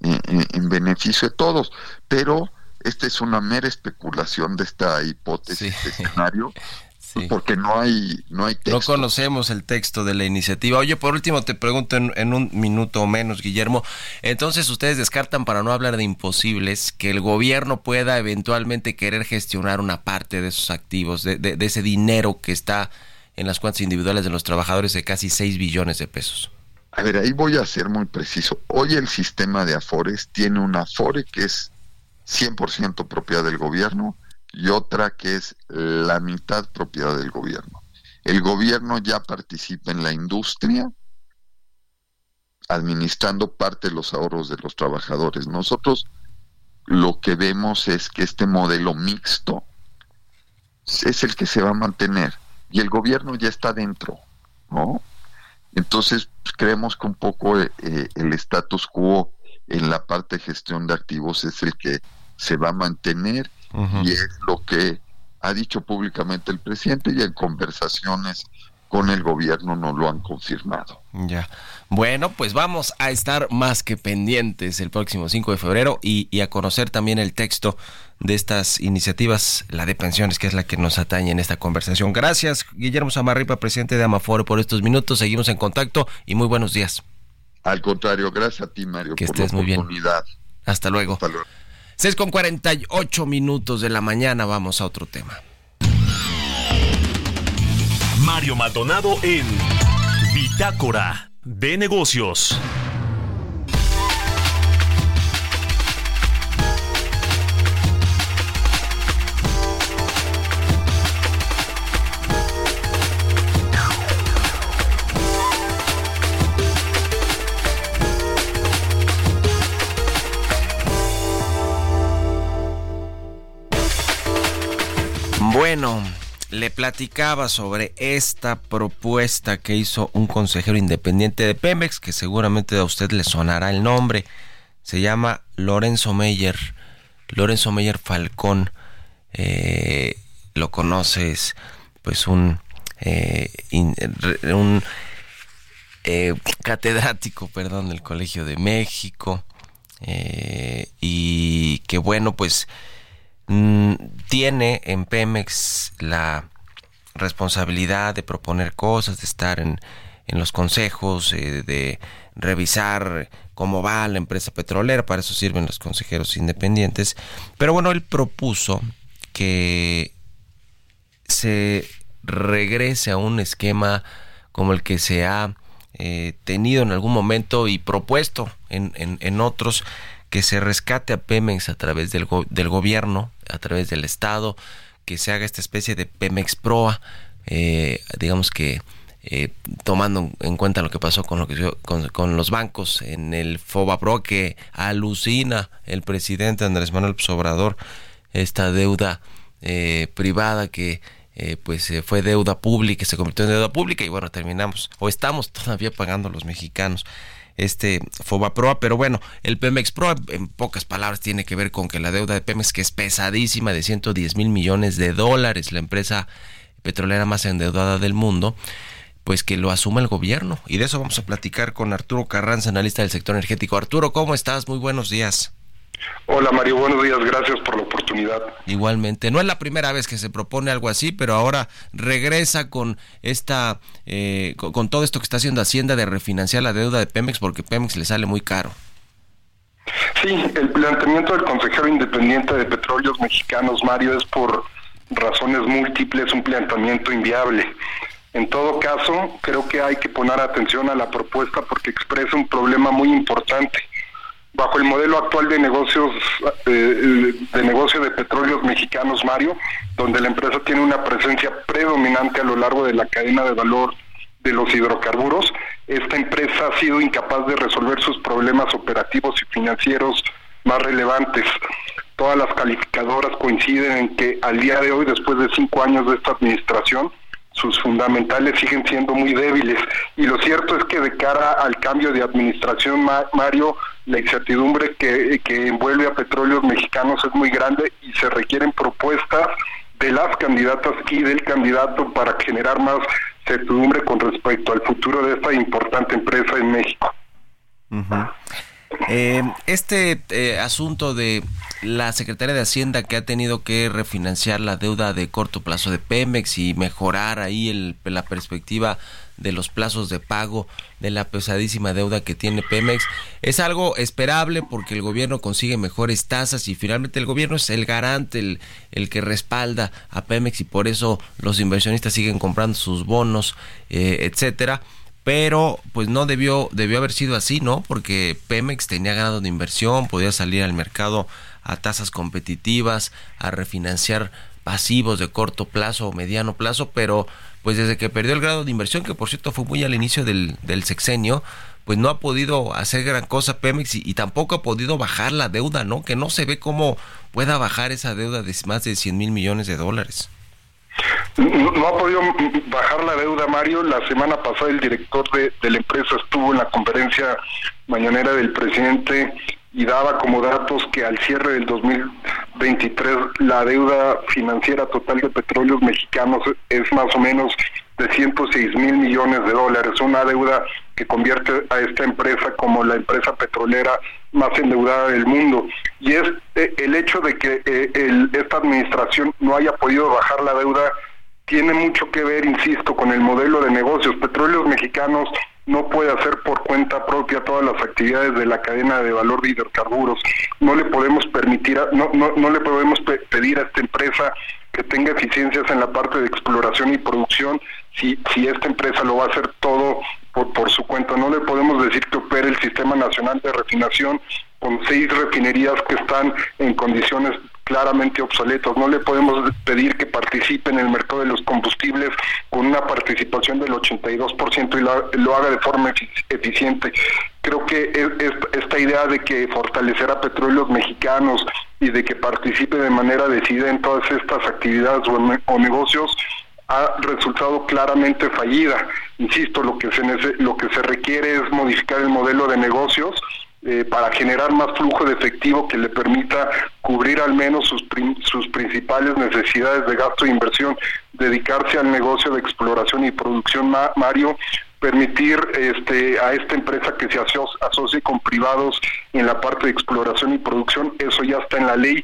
eh, 0.02 0.20
eh, 0.28 0.46
en 0.54 0.70
beneficio 0.70 1.30
de 1.30 1.36
todos, 1.36 1.72
pero 2.08 2.52
esta 2.80 3.08
es 3.08 3.22
una 3.22 3.40
mera 3.40 3.68
especulación 3.68 4.56
de 4.56 4.64
esta 4.64 5.04
hipótesis 5.04 5.74
de 5.84 5.90
escenario 5.90 6.54
porque 7.30 7.56
no 7.56 7.80
hay 7.80 8.24
no 8.30 8.46
hay 8.46 8.58
No 8.66 8.82
conocemos 8.82 9.50
el 9.50 9.64
texto 9.64 10.04
de 10.04 10.14
la 10.14 10.26
iniciativa. 10.26 10.80
Oye, 10.80 10.96
por 10.96 11.14
último 11.14 11.42
te 11.42 11.56
pregunto 11.56 11.96
en, 11.96 12.34
un 12.34 12.50
minuto 12.54 13.02
o 13.02 13.08
menos, 13.08 13.42
Guillermo. 13.42 13.84
Entonces 14.22 14.70
ustedes 14.70 14.98
descartan, 14.98 15.46
para 15.46 15.64
no 15.64 15.72
hablar 15.72 15.98
de 15.98 16.04
imposibles, 16.04 16.92
que 16.92 17.10
el 17.10 17.22
gobierno 17.22 17.82
pueda 17.82 18.18
eventualmente 18.18 18.96
querer 18.96 19.26
gestionar 19.26 19.80
una 19.80 20.04
parte 20.04 20.42
de 20.42 20.50
esos 20.50 20.70
activos, 20.70 21.24
de, 21.24 21.38
de, 21.38 21.66
ese 21.66 21.82
dinero 21.82 22.40
que 22.42 22.52
está 22.52 22.90
en 23.36 23.48
las 23.48 23.60
cuentas 23.60 23.82
individuales 23.82 24.24
de 24.24 24.30
los 24.30 24.44
trabajadores 24.44 24.94
de 24.94 25.04
casi 25.04 25.30
6 25.30 25.58
billones 25.58 25.98
de 25.98 26.08
pesos. 26.08 26.52
A 26.92 27.02
ver, 27.02 27.18
ahí 27.18 27.32
voy 27.32 27.58
a 27.58 27.66
ser 27.66 27.90
muy 27.90 28.06
preciso. 28.06 28.60
Hoy 28.68 28.94
el 28.94 29.08
sistema 29.08 29.66
de 29.66 29.74
Afores 29.74 30.30
tiene 30.32 30.60
una 30.60 30.82
Afore 30.82 31.24
que 31.24 31.46
es 31.46 31.72
100% 32.28 33.08
propiedad 33.08 33.44
del 33.44 33.58
gobierno 33.58 34.16
y 34.54 34.70
otra 34.70 35.10
que 35.10 35.36
es 35.36 35.56
la 35.68 36.20
mitad 36.20 36.70
propiedad 36.72 37.18
del 37.18 37.32
gobierno. 37.32 37.82
El 38.24 38.42
gobierno 38.42 39.00
ya 39.00 39.22
participa 39.22 39.92
en 39.92 40.04
la 40.04 40.14
industria 40.14 40.90
administrando 42.70 43.54
parte 43.54 43.90
de 43.90 43.96
los 43.96 44.14
ahorros 44.14 44.50
de 44.50 44.58
los 44.58 44.76
trabajadores. 44.76 45.48
Nosotros 45.48 46.06
lo 46.86 47.20
que 47.20 47.36
vemos 47.36 47.88
es 47.88 48.10
que 48.10 48.24
este 48.24 48.48
modelo 48.48 48.94
mixto 48.94 49.64
es 50.86 51.24
el 51.24 51.36
que 51.36 51.46
se 51.46 51.62
va 51.62 51.72
a 51.72 51.74
mantener 51.74 52.34
y 52.70 52.80
el 52.80 52.90
gobierno 52.90 53.36
ya 53.36 53.50
está 53.50 53.74
dentro, 53.74 54.20
¿no? 54.70 55.02
Entonces 55.74 56.30
pues, 56.44 56.54
creemos 56.56 56.96
que 56.96 57.08
un 57.08 57.16
poco 57.16 57.60
eh, 57.60 57.72
eh, 57.80 58.10
el 58.16 58.34
status 58.34 58.88
quo 58.88 59.34
en 59.68 59.90
la 59.90 60.06
parte 60.06 60.38
de 60.38 60.44
gestión 60.44 60.88
de 60.88 60.94
activos 60.94 61.44
es 61.46 61.64
el 61.64 61.76
que 61.78 62.00
se 62.38 62.58
va 62.58 62.70
a 62.70 62.74
mantener 62.74 63.50
y 64.04 64.12
es 64.12 64.30
lo 64.48 64.62
que 64.64 65.00
ha 65.42 65.54
dicho 65.54 65.82
públicamente 65.82 66.52
el 66.52 66.60
presidente 66.60 67.12
y 67.14 67.22
en 67.22 67.34
conversaciones 67.34 68.46
con 68.94 69.10
el 69.10 69.24
gobierno 69.24 69.76
no 69.76 69.92
lo 69.92 70.08
han 70.08 70.20
confirmado. 70.20 71.02
Ya. 71.14 71.50
Bueno, 71.90 72.32
pues 72.32 72.54
vamos 72.54 72.94
a 73.00 73.10
estar 73.10 73.48
más 73.50 73.82
que 73.82 73.98
pendientes 73.98 74.80
el 74.80 74.92
próximo 74.92 75.30
5 75.30 75.52
de 75.52 75.58
febrero 75.58 76.00
y, 76.04 76.40
a 76.42 76.48
conocer 76.48 76.92
también 76.92 77.18
el 77.18 77.34
texto 77.34 77.76
de 78.20 78.36
estas 78.36 78.80
iniciativas, 78.80 79.66
la 79.70 79.88
de 79.88 79.96
pensiones, 79.96 80.38
que 80.38 80.46
es 80.46 80.54
la 80.54 80.64
que 80.64 80.78
nos 80.78 81.00
atañe 81.00 81.32
en 81.32 81.40
esta 81.40 81.58
conversación. 81.58 82.14
Gracias, 82.14 82.68
Guillermo 82.74 83.10
Samarripa, 83.10 83.56
presidente 83.56 83.98
de 83.98 84.04
Amafore, 84.04 84.44
por 84.44 84.60
estos 84.60 84.84
minutos. 84.84 85.18
Seguimos 85.18 85.50
en 85.50 85.58
contacto 85.58 86.08
y 86.28 86.36
muy 86.36 86.46
buenos 86.46 86.72
días. 86.74 87.02
Al 87.64 87.82
contrario, 87.82 88.32
gracias 88.32 88.70
a 88.70 88.72
ti, 88.72 88.86
Mario, 88.86 89.16
que 89.16 89.26
estés 89.26 89.54
muy 89.54 89.66
bien. 89.66 89.88
Hasta 90.66 90.92
luego. 90.92 91.14
Hasta 91.14 91.30
luego. 91.30 91.46
6 92.04 92.18
con 92.18 92.32
48 92.32 93.26
minutos 93.26 93.80
de 93.80 93.88
la 93.88 94.02
mañana, 94.02 94.44
vamos 94.44 94.82
a 94.82 94.86
otro 94.86 95.06
tema. 95.06 95.40
Mario 98.26 98.58
Maldonado 98.58 99.16
en 99.24 99.46
Bitácora 100.34 101.32
de 101.46 101.78
Negocios. 101.78 102.60
Platicaba 126.84 127.48
sobre 127.48 127.94
esta 127.96 128.62
propuesta 128.62 129.56
que 129.56 129.74
hizo 129.74 130.10
un 130.12 130.28
consejero 130.28 130.78
independiente 130.78 131.48
de 131.48 131.56
Pemex, 131.56 132.02
que 132.02 132.12
seguramente 132.12 132.76
a 132.78 132.84
usted 132.84 133.10
le 133.14 133.24
sonará 133.24 133.70
el 133.70 133.84
nombre. 133.84 134.26
Se 134.82 135.00
llama 135.00 135.44
Lorenzo 135.56 136.14
Meyer. 136.14 136.58
Lorenzo 137.30 137.72
Meyer 137.72 137.98
Falcón. 137.98 138.70
Eh, 139.32 140.18
lo 140.56 140.72
conoces, 140.72 141.56
pues 142.02 142.28
un, 142.28 142.60
eh, 143.00 143.50
un 143.72 144.84
eh, 146.04 146.34
catedrático, 146.64 147.48
perdón, 147.48 147.88
del 147.88 148.02
Colegio 148.02 148.44
de 148.44 148.58
México. 148.58 149.46
y 151.00 151.80
que 151.88 151.98
bueno, 151.98 152.36
pues 152.36 152.68
Mm, 153.48 153.96
tiene 154.30 154.82
en 154.86 155.06
Pemex 155.06 155.94
la 156.00 156.50
responsabilidad 157.16 158.16
de 158.16 158.24
proponer 158.24 158.74
cosas, 158.74 159.18
de 159.18 159.26
estar 159.26 159.60
en, 159.60 159.80
los 160.28 160.52
consejos, 160.52 161.34
eh, 161.34 161.64
de 161.64 162.00
revisar 162.36 163.30
cómo 163.54 163.84
va 163.84 164.08
la 164.08 164.18
empresa 164.18 164.52
petrolera, 164.52 165.06
para 165.06 165.20
eso 165.20 165.34
sirven 165.34 165.66
los 165.66 165.80
consejeros 165.80 166.38
independientes. 166.38 167.16
Pero 167.58 167.74
bueno, 167.74 167.92
él 167.92 168.02
propuso 168.02 168.82
que 169.32 170.14
se 171.28 171.88
regrese 172.24 173.12
a 173.12 173.18
un 173.18 173.40
esquema 173.40 174.04
como 174.52 174.74
el 174.74 174.82
que 174.82 174.98
se 174.98 175.26
ha 175.26 175.56
eh, 175.96 176.34
tenido 176.44 176.82
en 176.82 176.92
algún 176.92 177.12
momento 177.12 177.68
y 177.68 177.78
propuesto 177.78 178.50
en, 178.70 178.94
en, 178.96 179.18
en 179.22 179.42
otros 179.42 179.84
que 180.34 180.42
se 180.42 180.60
rescate 180.60 181.14
a 181.14 181.18
Pemex 181.18 181.70
a 181.70 181.76
través 181.76 182.12
del, 182.12 182.28
del 182.50 182.68
gobierno, 182.68 183.30
a 183.52 183.60
través 183.60 183.92
del 183.92 184.04
Estado, 184.04 184.56
que 185.06 185.18
se 185.18 185.32
haga 185.32 185.46
esta 185.46 185.62
especie 185.62 185.96
de 185.96 186.06
Pemex 186.06 186.56
Proa, 186.56 187.02
eh, 187.46 188.02
digamos 188.20 188.50
que 188.50 188.82
eh, 189.24 189.50
tomando 189.84 190.32
en 190.40 190.58
cuenta 190.58 190.82
lo 190.82 190.90
que 190.90 191.00
pasó 191.00 191.24
con, 191.24 191.40
lo 191.40 191.48
que, 191.48 191.72
con, 192.12 192.36
los 192.36 192.50
bancos 192.50 193.02
en 193.02 193.34
el 193.34 193.60
FOBAPRO, 193.60 194.22
que 194.22 194.58
alucina 194.74 195.70
el 195.86 196.02
presidente 196.02 196.66
Andrés 196.66 196.92
Manuel 196.92 197.16
Obrador 197.30 197.78
esta 198.34 198.72
deuda 198.72 199.22
eh, 199.62 200.08
privada 200.14 200.68
que 200.68 201.02
pues 201.64 201.92
fue 202.06 202.22
deuda 202.22 202.60
pública, 202.62 203.06
se 203.06 203.18
convirtió 203.18 203.46
en 203.46 203.52
deuda 203.52 203.74
pública 203.74 204.04
y 204.04 204.10
bueno, 204.10 204.30
terminamos 204.30 204.92
o 205.00 205.10
estamos 205.10 205.52
todavía 205.52 205.90
pagando 205.90 206.30
los 206.30 206.46
mexicanos 206.46 207.06
este 207.58 208.00
Fobaproa, 208.24 208.80
pero 208.80 208.98
bueno, 208.98 209.20
el 209.44 209.58
Pemex 209.58 209.92
Pro 209.92 210.16
en 210.30 210.48
pocas 210.48 210.86
palabras 210.86 211.20
tiene 211.20 211.46
que 211.46 211.56
ver 211.56 211.72
con 211.72 211.88
que 211.88 212.00
la 212.00 212.12
deuda 212.12 212.34
de 212.34 212.42
Pemex 212.42 212.74
que 212.74 212.82
es 212.82 212.92
pesadísima 212.92 213.74
de 213.74 213.84
110 213.84 214.36
mil 214.36 214.50
millones 214.50 214.98
de 214.98 215.14
dólares, 215.14 215.72
la 215.72 215.80
empresa 215.80 216.28
petrolera 216.82 217.26
más 217.26 217.46
endeudada 217.46 217.98
del 218.00 218.14
mundo, 218.14 218.56
pues 219.24 219.44
que 219.44 219.58
lo 219.58 219.72
asuma 219.72 220.02
el 220.02 220.08
gobierno. 220.08 220.60
Y 220.68 220.78
de 220.78 220.86
eso 220.86 221.00
vamos 221.00 221.18
a 221.20 221.26
platicar 221.26 221.74
con 221.74 221.94
Arturo 221.94 222.26
Carranza, 222.26 222.70
analista 222.70 223.02
del 223.02 223.12
sector 223.12 223.36
energético. 223.36 223.78
Arturo, 223.78 224.14
¿cómo 224.14 224.34
estás? 224.34 224.68
Muy 224.68 224.80
buenos 224.80 225.10
días. 225.10 225.54
Hola 226.26 226.52
Mario, 226.52 226.78
buenos 226.78 227.04
días, 227.04 227.20
gracias 227.20 227.60
por 227.60 227.76
la 227.76 227.84
oportunidad. 227.84 228.42
Igualmente, 228.66 229.30
no 229.30 229.40
es 229.40 229.46
la 229.46 229.60
primera 229.60 229.92
vez 229.92 230.08
que 230.08 230.18
se 230.18 230.30
propone 230.30 230.72
algo 230.72 230.88
así, 230.88 231.12
pero 231.12 231.34
ahora 231.34 231.68
regresa 231.92 232.70
con 232.70 232.98
esta, 233.22 233.80
eh, 234.06 234.56
con, 234.58 234.90
todo 234.90 235.04
esto 235.04 235.20
que 235.20 235.24
está 235.24 235.38
haciendo 235.38 235.62
Hacienda 235.62 235.96
de 235.96 236.06
refinanciar 236.06 236.64
la 236.64 236.74
deuda 236.74 237.00
de 237.00 237.08
Pemex 237.08 237.40
porque 237.40 237.64
Pemex 237.64 237.96
le 237.98 238.06
sale 238.06 238.26
muy 238.26 238.42
caro. 238.42 238.72
Sí, 240.22 240.44
el 240.56 240.70
planteamiento 240.70 241.34
del 241.34 241.44
consejero 241.44 241.88
independiente 241.88 242.54
de 242.54 242.66
petróleos 242.66 243.20
mexicanos, 243.20 243.84
Mario, 243.84 244.18
es 244.18 244.24
por 244.26 244.64
razones 245.12 245.62
múltiples 245.62 246.32
un 246.34 246.44
planteamiento 246.44 247.12
inviable. 247.12 247.66
En 248.34 248.50
todo 248.50 248.80
caso, 248.80 249.38
creo 249.42 249.68
que 249.68 249.82
hay 249.82 249.96
que 249.98 250.10
poner 250.10 250.40
atención 250.40 250.90
a 250.90 250.96
la 250.96 251.10
propuesta 251.12 251.62
porque 251.62 251.92
expresa 251.92 252.36
un 252.36 252.48
problema 252.48 252.92
muy 252.92 253.12
importante. 253.12 253.80
Bajo 254.54 254.78
el 254.78 254.84
modelo 254.84 255.18
actual 255.18 255.50
de 255.50 255.60
negocios 255.60 256.12
eh, 256.68 257.34
de 257.54 257.64
negocio 257.64 258.00
de 258.02 258.12
petróleos 258.12 258.64
mexicanos, 258.64 259.26
Mario, 259.26 259.58
donde 259.96 260.22
la 260.22 260.28
empresa 260.28 260.60
tiene 260.66 260.82
una 260.82 261.04
presencia 261.04 261.52
predominante 261.66 262.42
a 262.42 262.44
lo 262.44 262.56
largo 262.56 262.86
de 262.86 262.94
la 262.94 263.06
cadena 263.08 263.44
de 263.44 263.54
valor 263.54 263.96
de 264.42 264.52
los 264.54 264.74
hidrocarburos, 264.74 265.52
esta 265.88 266.16
empresa 266.16 266.68
ha 266.68 266.80
sido 266.80 267.02
incapaz 267.02 267.48
de 267.48 267.56
resolver 267.56 268.02
sus 268.02 268.18
problemas 268.20 268.74
operativos 268.74 269.42
y 269.42 269.46
financieros 269.54 270.24
más 270.66 270.82
relevantes. 270.82 271.46
Todas 272.16 272.38
las 272.38 272.54
calificadoras 272.54 273.36
coinciden 273.38 273.98
en 273.98 274.16
que 274.16 274.40
al 274.42 274.60
día 274.60 274.80
de 274.80 274.92
hoy, 274.92 275.06
después 275.06 275.38
de 275.40 275.50
cinco 275.56 275.84
años 275.84 276.06
de 276.06 276.16
esta 276.16 276.32
administración, 276.32 277.12
sus 277.64 277.80
fundamentales 277.82 278.60
siguen 278.60 278.86
siendo 278.86 279.16
muy 279.16 279.34
débiles. 279.34 279.80
Y 280.18 280.28
lo 280.28 280.38
cierto 280.40 280.78
es 280.78 280.84
que 280.86 281.00
de 281.00 281.16
cara 281.16 281.54
al 281.54 281.78
cambio 281.78 282.12
de 282.12 282.22
administración, 282.22 283.08
Mario, 283.32 283.78
la 284.06 284.20
incertidumbre 284.20 284.96
que, 285.00 285.40
que 285.46 285.68
envuelve 285.68 286.06
a 286.06 286.14
petróleos 286.14 286.62
mexicanos 286.64 287.24
es 287.24 287.34
muy 287.34 287.50
grande 287.50 287.94
y 288.02 288.12
se 288.14 288.30
requieren 288.30 288.74
propuestas 288.74 289.48
de 290.00 290.12
las 290.12 290.36
candidatas 290.38 290.92
y 291.10 291.24
del 291.24 291.42
candidato 291.44 292.12
para 292.12 292.36
generar 292.42 292.80
más 292.82 293.00
certidumbre 293.48 294.04
con 294.04 294.20
respecto 294.20 294.74
al 294.74 294.82
futuro 294.82 295.26
de 295.26 295.36
esta 295.36 295.54
importante 295.54 296.16
empresa 296.16 296.58
en 296.58 296.72
México. 296.74 297.16
Eh, 299.10 299.42
este 299.68 300.22
eh, 300.30 300.60
asunto 300.60 301.14
de 301.14 301.44
la 301.82 302.12
Secretaría 302.14 302.56
de 302.56 302.62
Hacienda 302.62 303.04
que 303.04 303.18
ha 303.18 303.26
tenido 303.26 303.64
que 303.64 303.90
refinanciar 303.90 304.60
la 304.60 304.78
deuda 304.78 305.14
de 305.14 305.30
corto 305.30 305.62
plazo 305.62 305.92
de 305.92 306.00
Pemex 306.00 306.58
y 306.58 306.74
mejorar 306.74 307.40
ahí 307.40 307.70
el, 307.70 307.96
la 308.06 308.24
perspectiva 308.24 308.98
de 309.38 309.52
los 309.52 309.70
plazos 309.70 310.10
de 310.10 310.20
pago 310.20 310.68
de 311.00 311.10
la 311.10 311.26
pesadísima 311.26 311.94
deuda 311.94 312.22
que 312.22 312.36
tiene 312.36 312.62
Pemex 312.62 313.04
es 313.42 313.60
algo 313.60 313.98
esperable 313.98 314.62
porque 314.62 314.94
el 314.94 315.02
gobierno 315.02 315.40
consigue 315.40 315.76
mejores 315.76 316.26
tasas 316.26 316.68
y 316.68 316.76
finalmente 316.76 317.20
el 317.20 317.26
gobierno 317.26 317.58
es 317.58 317.70
el 317.70 317.86
garante, 317.86 318.40
el, 318.40 318.60
el 318.92 319.10
que 319.10 319.22
respalda 319.22 319.92
a 320.10 320.24
Pemex 320.24 320.62
y 320.62 320.66
por 320.66 320.88
eso 320.88 321.20
los 321.40 321.60
inversionistas 321.60 322.14
siguen 322.14 322.40
comprando 322.40 322.78
sus 322.78 323.06
bonos, 323.06 323.56
eh, 323.90 324.20
etcétera 324.22 324.82
pero 325.24 325.80
pues 325.94 326.10
no 326.10 326.26
debió 326.26 326.70
debió 326.72 326.98
haber 326.98 327.14
sido 327.14 327.36
así, 327.36 327.60
¿no? 327.60 327.84
Porque 327.88 328.38
Pemex 328.48 328.88
tenía 328.88 329.14
ganado 329.14 329.42
de 329.42 329.50
inversión, 329.50 330.08
podía 330.08 330.32
salir 330.32 330.64
al 330.64 330.74
mercado 330.74 331.28
a 331.64 331.78
tasas 331.78 332.12
competitivas, 332.12 333.12
a 333.40 333.52
refinanciar 333.52 334.32
pasivos 334.64 335.20
de 335.20 335.30
corto 335.30 335.66
plazo 335.66 336.08
o 336.08 336.14
mediano 336.14 336.56
plazo, 336.56 336.90
pero 336.92 337.28
pues 337.62 337.78
desde 337.78 337.98
que 337.98 338.10
perdió 338.10 338.34
el 338.34 338.42
grado 338.42 338.66
de 338.66 338.72
inversión, 338.72 339.04
que 339.04 339.16
por 339.16 339.30
cierto 339.30 339.52
fue 339.52 339.64
muy 339.66 339.84
al 339.84 339.94
inicio 339.94 340.26
del, 340.26 340.84
sexenio, 340.84 341.44
pues 341.86 341.98
no 341.98 342.10
ha 342.10 342.20
podido 342.20 342.74
hacer 342.76 343.04
gran 343.04 343.26
cosa 343.26 343.60
Pemex 343.60 343.96
y, 343.96 344.14
tampoco 344.14 344.56
ha 344.56 344.64
podido 344.64 344.98
bajar 344.98 345.32
la 345.32 345.50
deuda, 345.50 345.84
¿no? 345.84 346.04
Que 346.04 346.16
no 346.16 346.30
se 346.30 346.46
ve 346.46 346.60
cómo 346.60 346.98
pueda 347.32 347.58
bajar 347.58 347.92
esa 347.92 348.16
deuda 348.16 348.44
de 348.44 348.56
más 348.66 348.84
de 348.84 348.96
100 348.96 349.18
mil 349.18 349.32
millones 349.32 349.68
de 349.68 349.78
dólares. 349.78 350.30
No, 351.38 351.88
ha 351.88 351.98
podido 351.98 352.22
bajar 352.68 353.04
la 353.04 353.16
deuda, 353.16 353.48
Mario. 353.48 353.84
La 353.84 354.06
semana 354.08 354.42
pasada 354.42 354.70
el 354.70 354.80
director 354.80 355.30
de, 355.32 355.52
de 355.62 355.70
la 355.72 355.78
empresa 355.78 356.16
estuvo 356.24 356.52
en 356.52 356.60
la 356.60 356.70
conferencia 356.70 357.38
mañanera 357.88 358.34
del 358.34 358.54
presidente 358.54 359.34
y 359.74 359.86
daba 359.86 360.20
como 360.20 360.42
datos 360.42 360.88
que 360.92 361.04
al 361.04 361.18
cierre 361.20 361.54
del 361.54 361.66
2023 361.66 363.18
la 363.40 363.66
deuda 363.66 364.20
financiera 364.28 364.86
total 364.86 365.20
de 365.20 365.30
petróleos 365.30 365.82
mexicanos 365.82 366.44
es 366.70 366.92
más 366.94 367.14
o 367.16 367.20
menos 367.20 367.56
de 367.98 368.12
106 368.12 368.76
mil 368.76 368.98
millones 368.98 369.44
de 369.46 369.52
dólares, 369.52 370.00
una 370.02 370.24
deuda 370.26 370.64
que 370.96 371.06
convierte 371.06 371.66
a 371.70 371.80
esta 371.80 372.04
empresa 372.04 372.54
como 372.56 372.84
la 372.84 372.96
empresa 372.96 373.36
petrolera 373.36 374.00
más 374.32 374.58
endeudada 374.58 375.10
del 375.10 375.26
mundo. 375.26 375.68
Y 376.00 376.14
es 376.14 376.24
eh, 376.56 376.74
el 376.78 376.96
hecho 376.96 377.20
de 377.22 377.38
que 377.38 377.62
eh, 377.66 378.28
esta 378.34 378.58
administración 378.58 379.34
no 379.40 379.56
haya 379.56 379.74
podido 379.74 380.10
bajar 380.10 380.42
la 380.44 380.54
deuda 380.54 380.92
tiene 381.46 381.74
mucho 381.74 382.10
que 382.12 382.24
ver, 382.24 382.46
insisto, 382.46 382.96
con 382.96 383.12
el 383.12 383.20
modelo 383.20 383.62
de 383.62 383.72
negocios. 383.72 384.16
Petróleos 384.16 384.66
Mexicanos 384.66 385.30
no 385.66 385.88
puede 385.90 386.12
hacer 386.12 386.40
por 386.44 386.62
cuenta 386.62 387.06
propia 387.06 387.44
todas 387.44 387.66
las 387.66 387.82
actividades 387.82 388.34
de 388.36 388.46
la 388.46 388.62
cadena 388.62 389.02
de 389.02 389.12
valor 389.12 389.42
de 389.42 389.50
hidrocarburos. 389.50 390.20
No 390.60 390.76
le 390.76 390.86
podemos 390.86 391.26
permitir, 391.28 391.80
no, 391.92 392.10
no, 392.14 392.34
no 392.36 392.50
le 392.50 392.60
podemos 392.60 393.00
pedir 393.30 393.60
a 393.60 393.64
esta 393.64 393.82
empresa 393.82 394.34
que 394.72 394.84
tenga 394.84 395.12
eficiencias 395.12 395.70
en 395.70 395.80
la 395.80 395.92
parte 395.92 396.20
de 396.20 396.28
exploración 396.28 396.94
y 396.94 396.98
producción 396.98 397.62
si, 397.96 398.20
si 398.34 398.48
esta 398.48 398.68
empresa 398.68 399.04
lo 399.04 399.18
va 399.18 399.26
a 399.26 399.28
hacer 399.28 399.48
todo 399.60 400.02
por, 400.34 400.52
por 400.54 400.70
su 400.70 400.84
cuenta. 400.84 401.16
No 401.16 401.30
le 401.30 401.40
podemos 401.40 401.84
decir 401.86 402.06
que 402.08 402.18
opere 402.18 402.50
el 402.50 402.60
Sistema 402.60 402.96
Nacional 402.96 403.40
de 403.44 403.52
Refinación 403.54 404.20
con 404.60 404.80
seis 404.88 405.10
refinerías 405.10 405.76
que 405.88 405.96
están 405.96 406.34
en 406.60 406.74
condiciones 406.74 407.38
claramente 407.64 408.22
obsoletos. 408.22 408.76
No 408.78 408.88
le 408.88 409.00
podemos 409.00 409.52
pedir 409.66 409.96
que 409.96 410.06
participe 410.06 410.72
en 410.72 410.80
el 410.80 410.90
mercado 410.90 411.22
de 411.22 411.28
los 411.28 411.42
combustibles 411.42 412.10
con 412.50 412.66
una 412.66 412.86
participación 412.86 413.60
del 413.60 413.74
82% 413.74 414.78
y 414.78 414.82
lo, 414.82 415.12
lo, 415.14 415.36
haga 415.36 415.50
de 415.50 415.60
forma 415.60 415.94
eficiente. 416.30 416.92
Creo 417.42 417.66
que 417.66 417.92
esta 418.54 418.80
idea 418.80 419.06
de 419.08 419.20
que 419.20 419.48
fortalecer 419.50 420.10
a 420.10 420.22
petróleos 420.22 420.70
mexicanos 420.70 421.46
y 421.80 421.90
de 421.90 422.04
que 422.04 422.16
participe 422.16 422.78
de 422.78 422.90
manera 422.90 423.28
decidida 423.28 423.70
en 423.70 423.82
todas 423.82 424.10
estas 424.12 424.46
actividades 424.46 425.08
o 425.46 425.60
negocios 425.60 426.16
ha 426.68 426.96
resultado 427.02 427.66
claramente 427.66 428.30
fallida. 428.30 428.88
Insisto, 429.18 429.64
lo 429.64 429.78
que 429.78 429.92
se 429.92 430.04
lo 430.40 430.58
que 430.58 430.70
se 430.70 430.82
requiere 430.82 431.36
es 431.36 431.52
modificar 431.52 432.00
el 432.02 432.10
modelo 432.10 432.48
de 432.48 432.58
negocios 432.58 433.20
eh, 433.66 433.86
para 433.86 434.12
generar 434.12 434.52
más 434.52 434.78
flujo 434.78 435.06
de 435.06 435.14
efectivo 435.14 435.68
que 435.70 435.78
le 435.78 435.88
permita 435.88 436.50
cubrir 436.82 437.22
al 437.22 437.34
menos 437.34 437.66
sus, 437.68 437.82
sus 438.22 438.48
principales 438.50 439.16
necesidades 439.16 439.86
de 439.88 439.96
gasto 439.96 440.26
e 440.26 440.30
inversión, 440.32 440.78
dedicarse 441.14 441.80
al 441.80 441.90
negocio 441.90 442.32
de 442.32 442.42
exploración 442.42 443.06
y 443.06 443.12
producción, 443.12 443.74
Mario, 443.96 444.38
permitir 444.84 445.40
este, 445.58 446.20
a 446.20 446.34
esta 446.34 446.56
empresa 446.56 446.94
que 446.98 447.10
se 447.10 447.18
asocie 447.62 448.02
con 448.02 448.20
privados 448.20 448.82
en 449.14 449.26
la 449.26 449.40
parte 449.40 449.68
de 449.68 449.72
exploración 449.72 450.34
y 450.34 450.38
producción, 450.38 450.94
eso 451.00 451.24
ya 451.24 451.38
está 451.38 451.58
en 451.58 451.68
la 451.68 451.78
ley, 451.78 452.04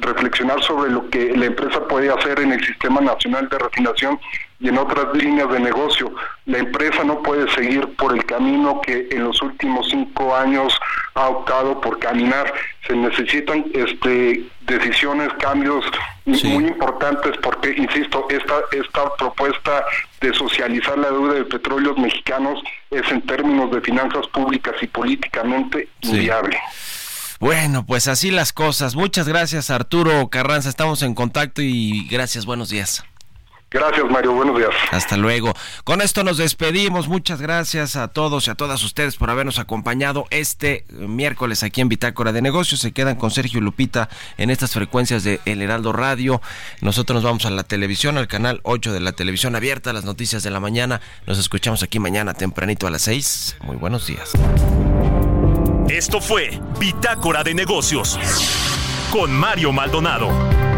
reflexionar 0.00 0.62
sobre 0.62 0.90
lo 0.90 1.08
que 1.08 1.34
la 1.34 1.46
empresa 1.46 1.88
puede 1.88 2.12
hacer 2.12 2.40
en 2.40 2.52
el 2.52 2.62
Sistema 2.62 3.00
Nacional 3.00 3.48
de 3.48 3.58
Refinación 3.58 4.20
y 4.64 4.68
en 4.68 4.78
otras 4.78 5.14
líneas 5.14 5.50
de 5.50 5.60
negocio. 5.60 6.10
La 6.46 6.56
empresa 6.56 7.04
no 7.04 7.22
puede 7.22 7.52
seguir 7.54 7.86
por 7.96 8.16
el 8.16 8.24
camino 8.24 8.80
que 8.80 9.08
en 9.10 9.24
los 9.24 9.42
últimos 9.42 9.86
cinco 9.90 10.34
años 10.34 10.72
ha 11.12 11.28
optado 11.28 11.82
por 11.82 11.98
caminar. 11.98 12.50
Se 12.86 12.96
necesitan 12.96 13.66
este, 13.74 14.42
decisiones, 14.62 15.28
cambios 15.38 15.84
muy 16.24 16.64
importantes 16.64 17.36
porque, 17.42 17.74
insisto, 17.76 18.26
esta, 18.30 18.54
esta 18.72 19.14
propuesta 19.16 19.84
de 20.22 20.32
socializar 20.32 20.96
la 20.96 21.10
deuda 21.10 21.34
de 21.34 21.44
petróleos 21.44 21.98
mexicanos 21.98 22.58
es 22.90 23.02
en 23.12 23.20
términos 23.20 23.70
de 23.70 23.82
finanzas 23.82 24.26
públicas 24.28 24.74
y 24.80 24.86
políticamente 24.86 25.88
inviable. 26.00 26.58
Bueno, 27.38 27.84
pues 27.84 28.08
así 28.08 28.30
las 28.30 28.54
cosas. 28.54 28.94
Muchas 28.94 29.28
gracias 29.28 29.68
Arturo 29.68 30.28
Carranza, 30.30 30.70
estamos 30.70 31.02
en 31.02 31.14
contacto 31.14 31.60
y 31.60 32.08
gracias, 32.08 32.46
buenos 32.46 32.70
días. 32.70 33.04
Gracias, 33.74 34.08
Mario. 34.08 34.34
Buenos 34.34 34.56
días. 34.56 34.70
Hasta 34.92 35.16
luego. 35.16 35.52
Con 35.82 36.00
esto 36.00 36.22
nos 36.22 36.36
despedimos. 36.36 37.08
Muchas 37.08 37.42
gracias 37.42 37.96
a 37.96 38.06
todos 38.06 38.46
y 38.46 38.50
a 38.52 38.54
todas 38.54 38.84
ustedes 38.84 39.16
por 39.16 39.30
habernos 39.30 39.58
acompañado 39.58 40.26
este 40.30 40.84
miércoles 40.90 41.64
aquí 41.64 41.80
en 41.80 41.88
Bitácora 41.88 42.30
de 42.30 42.40
Negocios. 42.40 42.80
Se 42.80 42.92
quedan 42.92 43.16
con 43.16 43.32
Sergio 43.32 43.60
Lupita 43.60 44.08
en 44.38 44.50
estas 44.50 44.74
frecuencias 44.74 45.24
de 45.24 45.40
El 45.44 45.60
Heraldo 45.60 45.92
Radio. 45.92 46.40
Nosotros 46.82 47.16
nos 47.16 47.24
vamos 47.24 47.46
a 47.46 47.50
la 47.50 47.64
televisión, 47.64 48.16
al 48.16 48.28
canal 48.28 48.60
8 48.62 48.92
de 48.92 49.00
la 49.00 49.10
televisión 49.10 49.56
abierta, 49.56 49.92
las 49.92 50.04
noticias 50.04 50.44
de 50.44 50.50
la 50.52 50.60
mañana. 50.60 51.00
Nos 51.26 51.40
escuchamos 51.40 51.82
aquí 51.82 51.98
mañana 51.98 52.32
tempranito 52.32 52.86
a 52.86 52.90
las 52.90 53.02
6. 53.02 53.56
Muy 53.62 53.74
buenos 53.74 54.06
días. 54.06 54.30
Esto 55.88 56.20
fue 56.20 56.60
Bitácora 56.78 57.42
de 57.42 57.54
Negocios 57.54 58.20
con 59.10 59.32
Mario 59.32 59.72
Maldonado. 59.72 60.73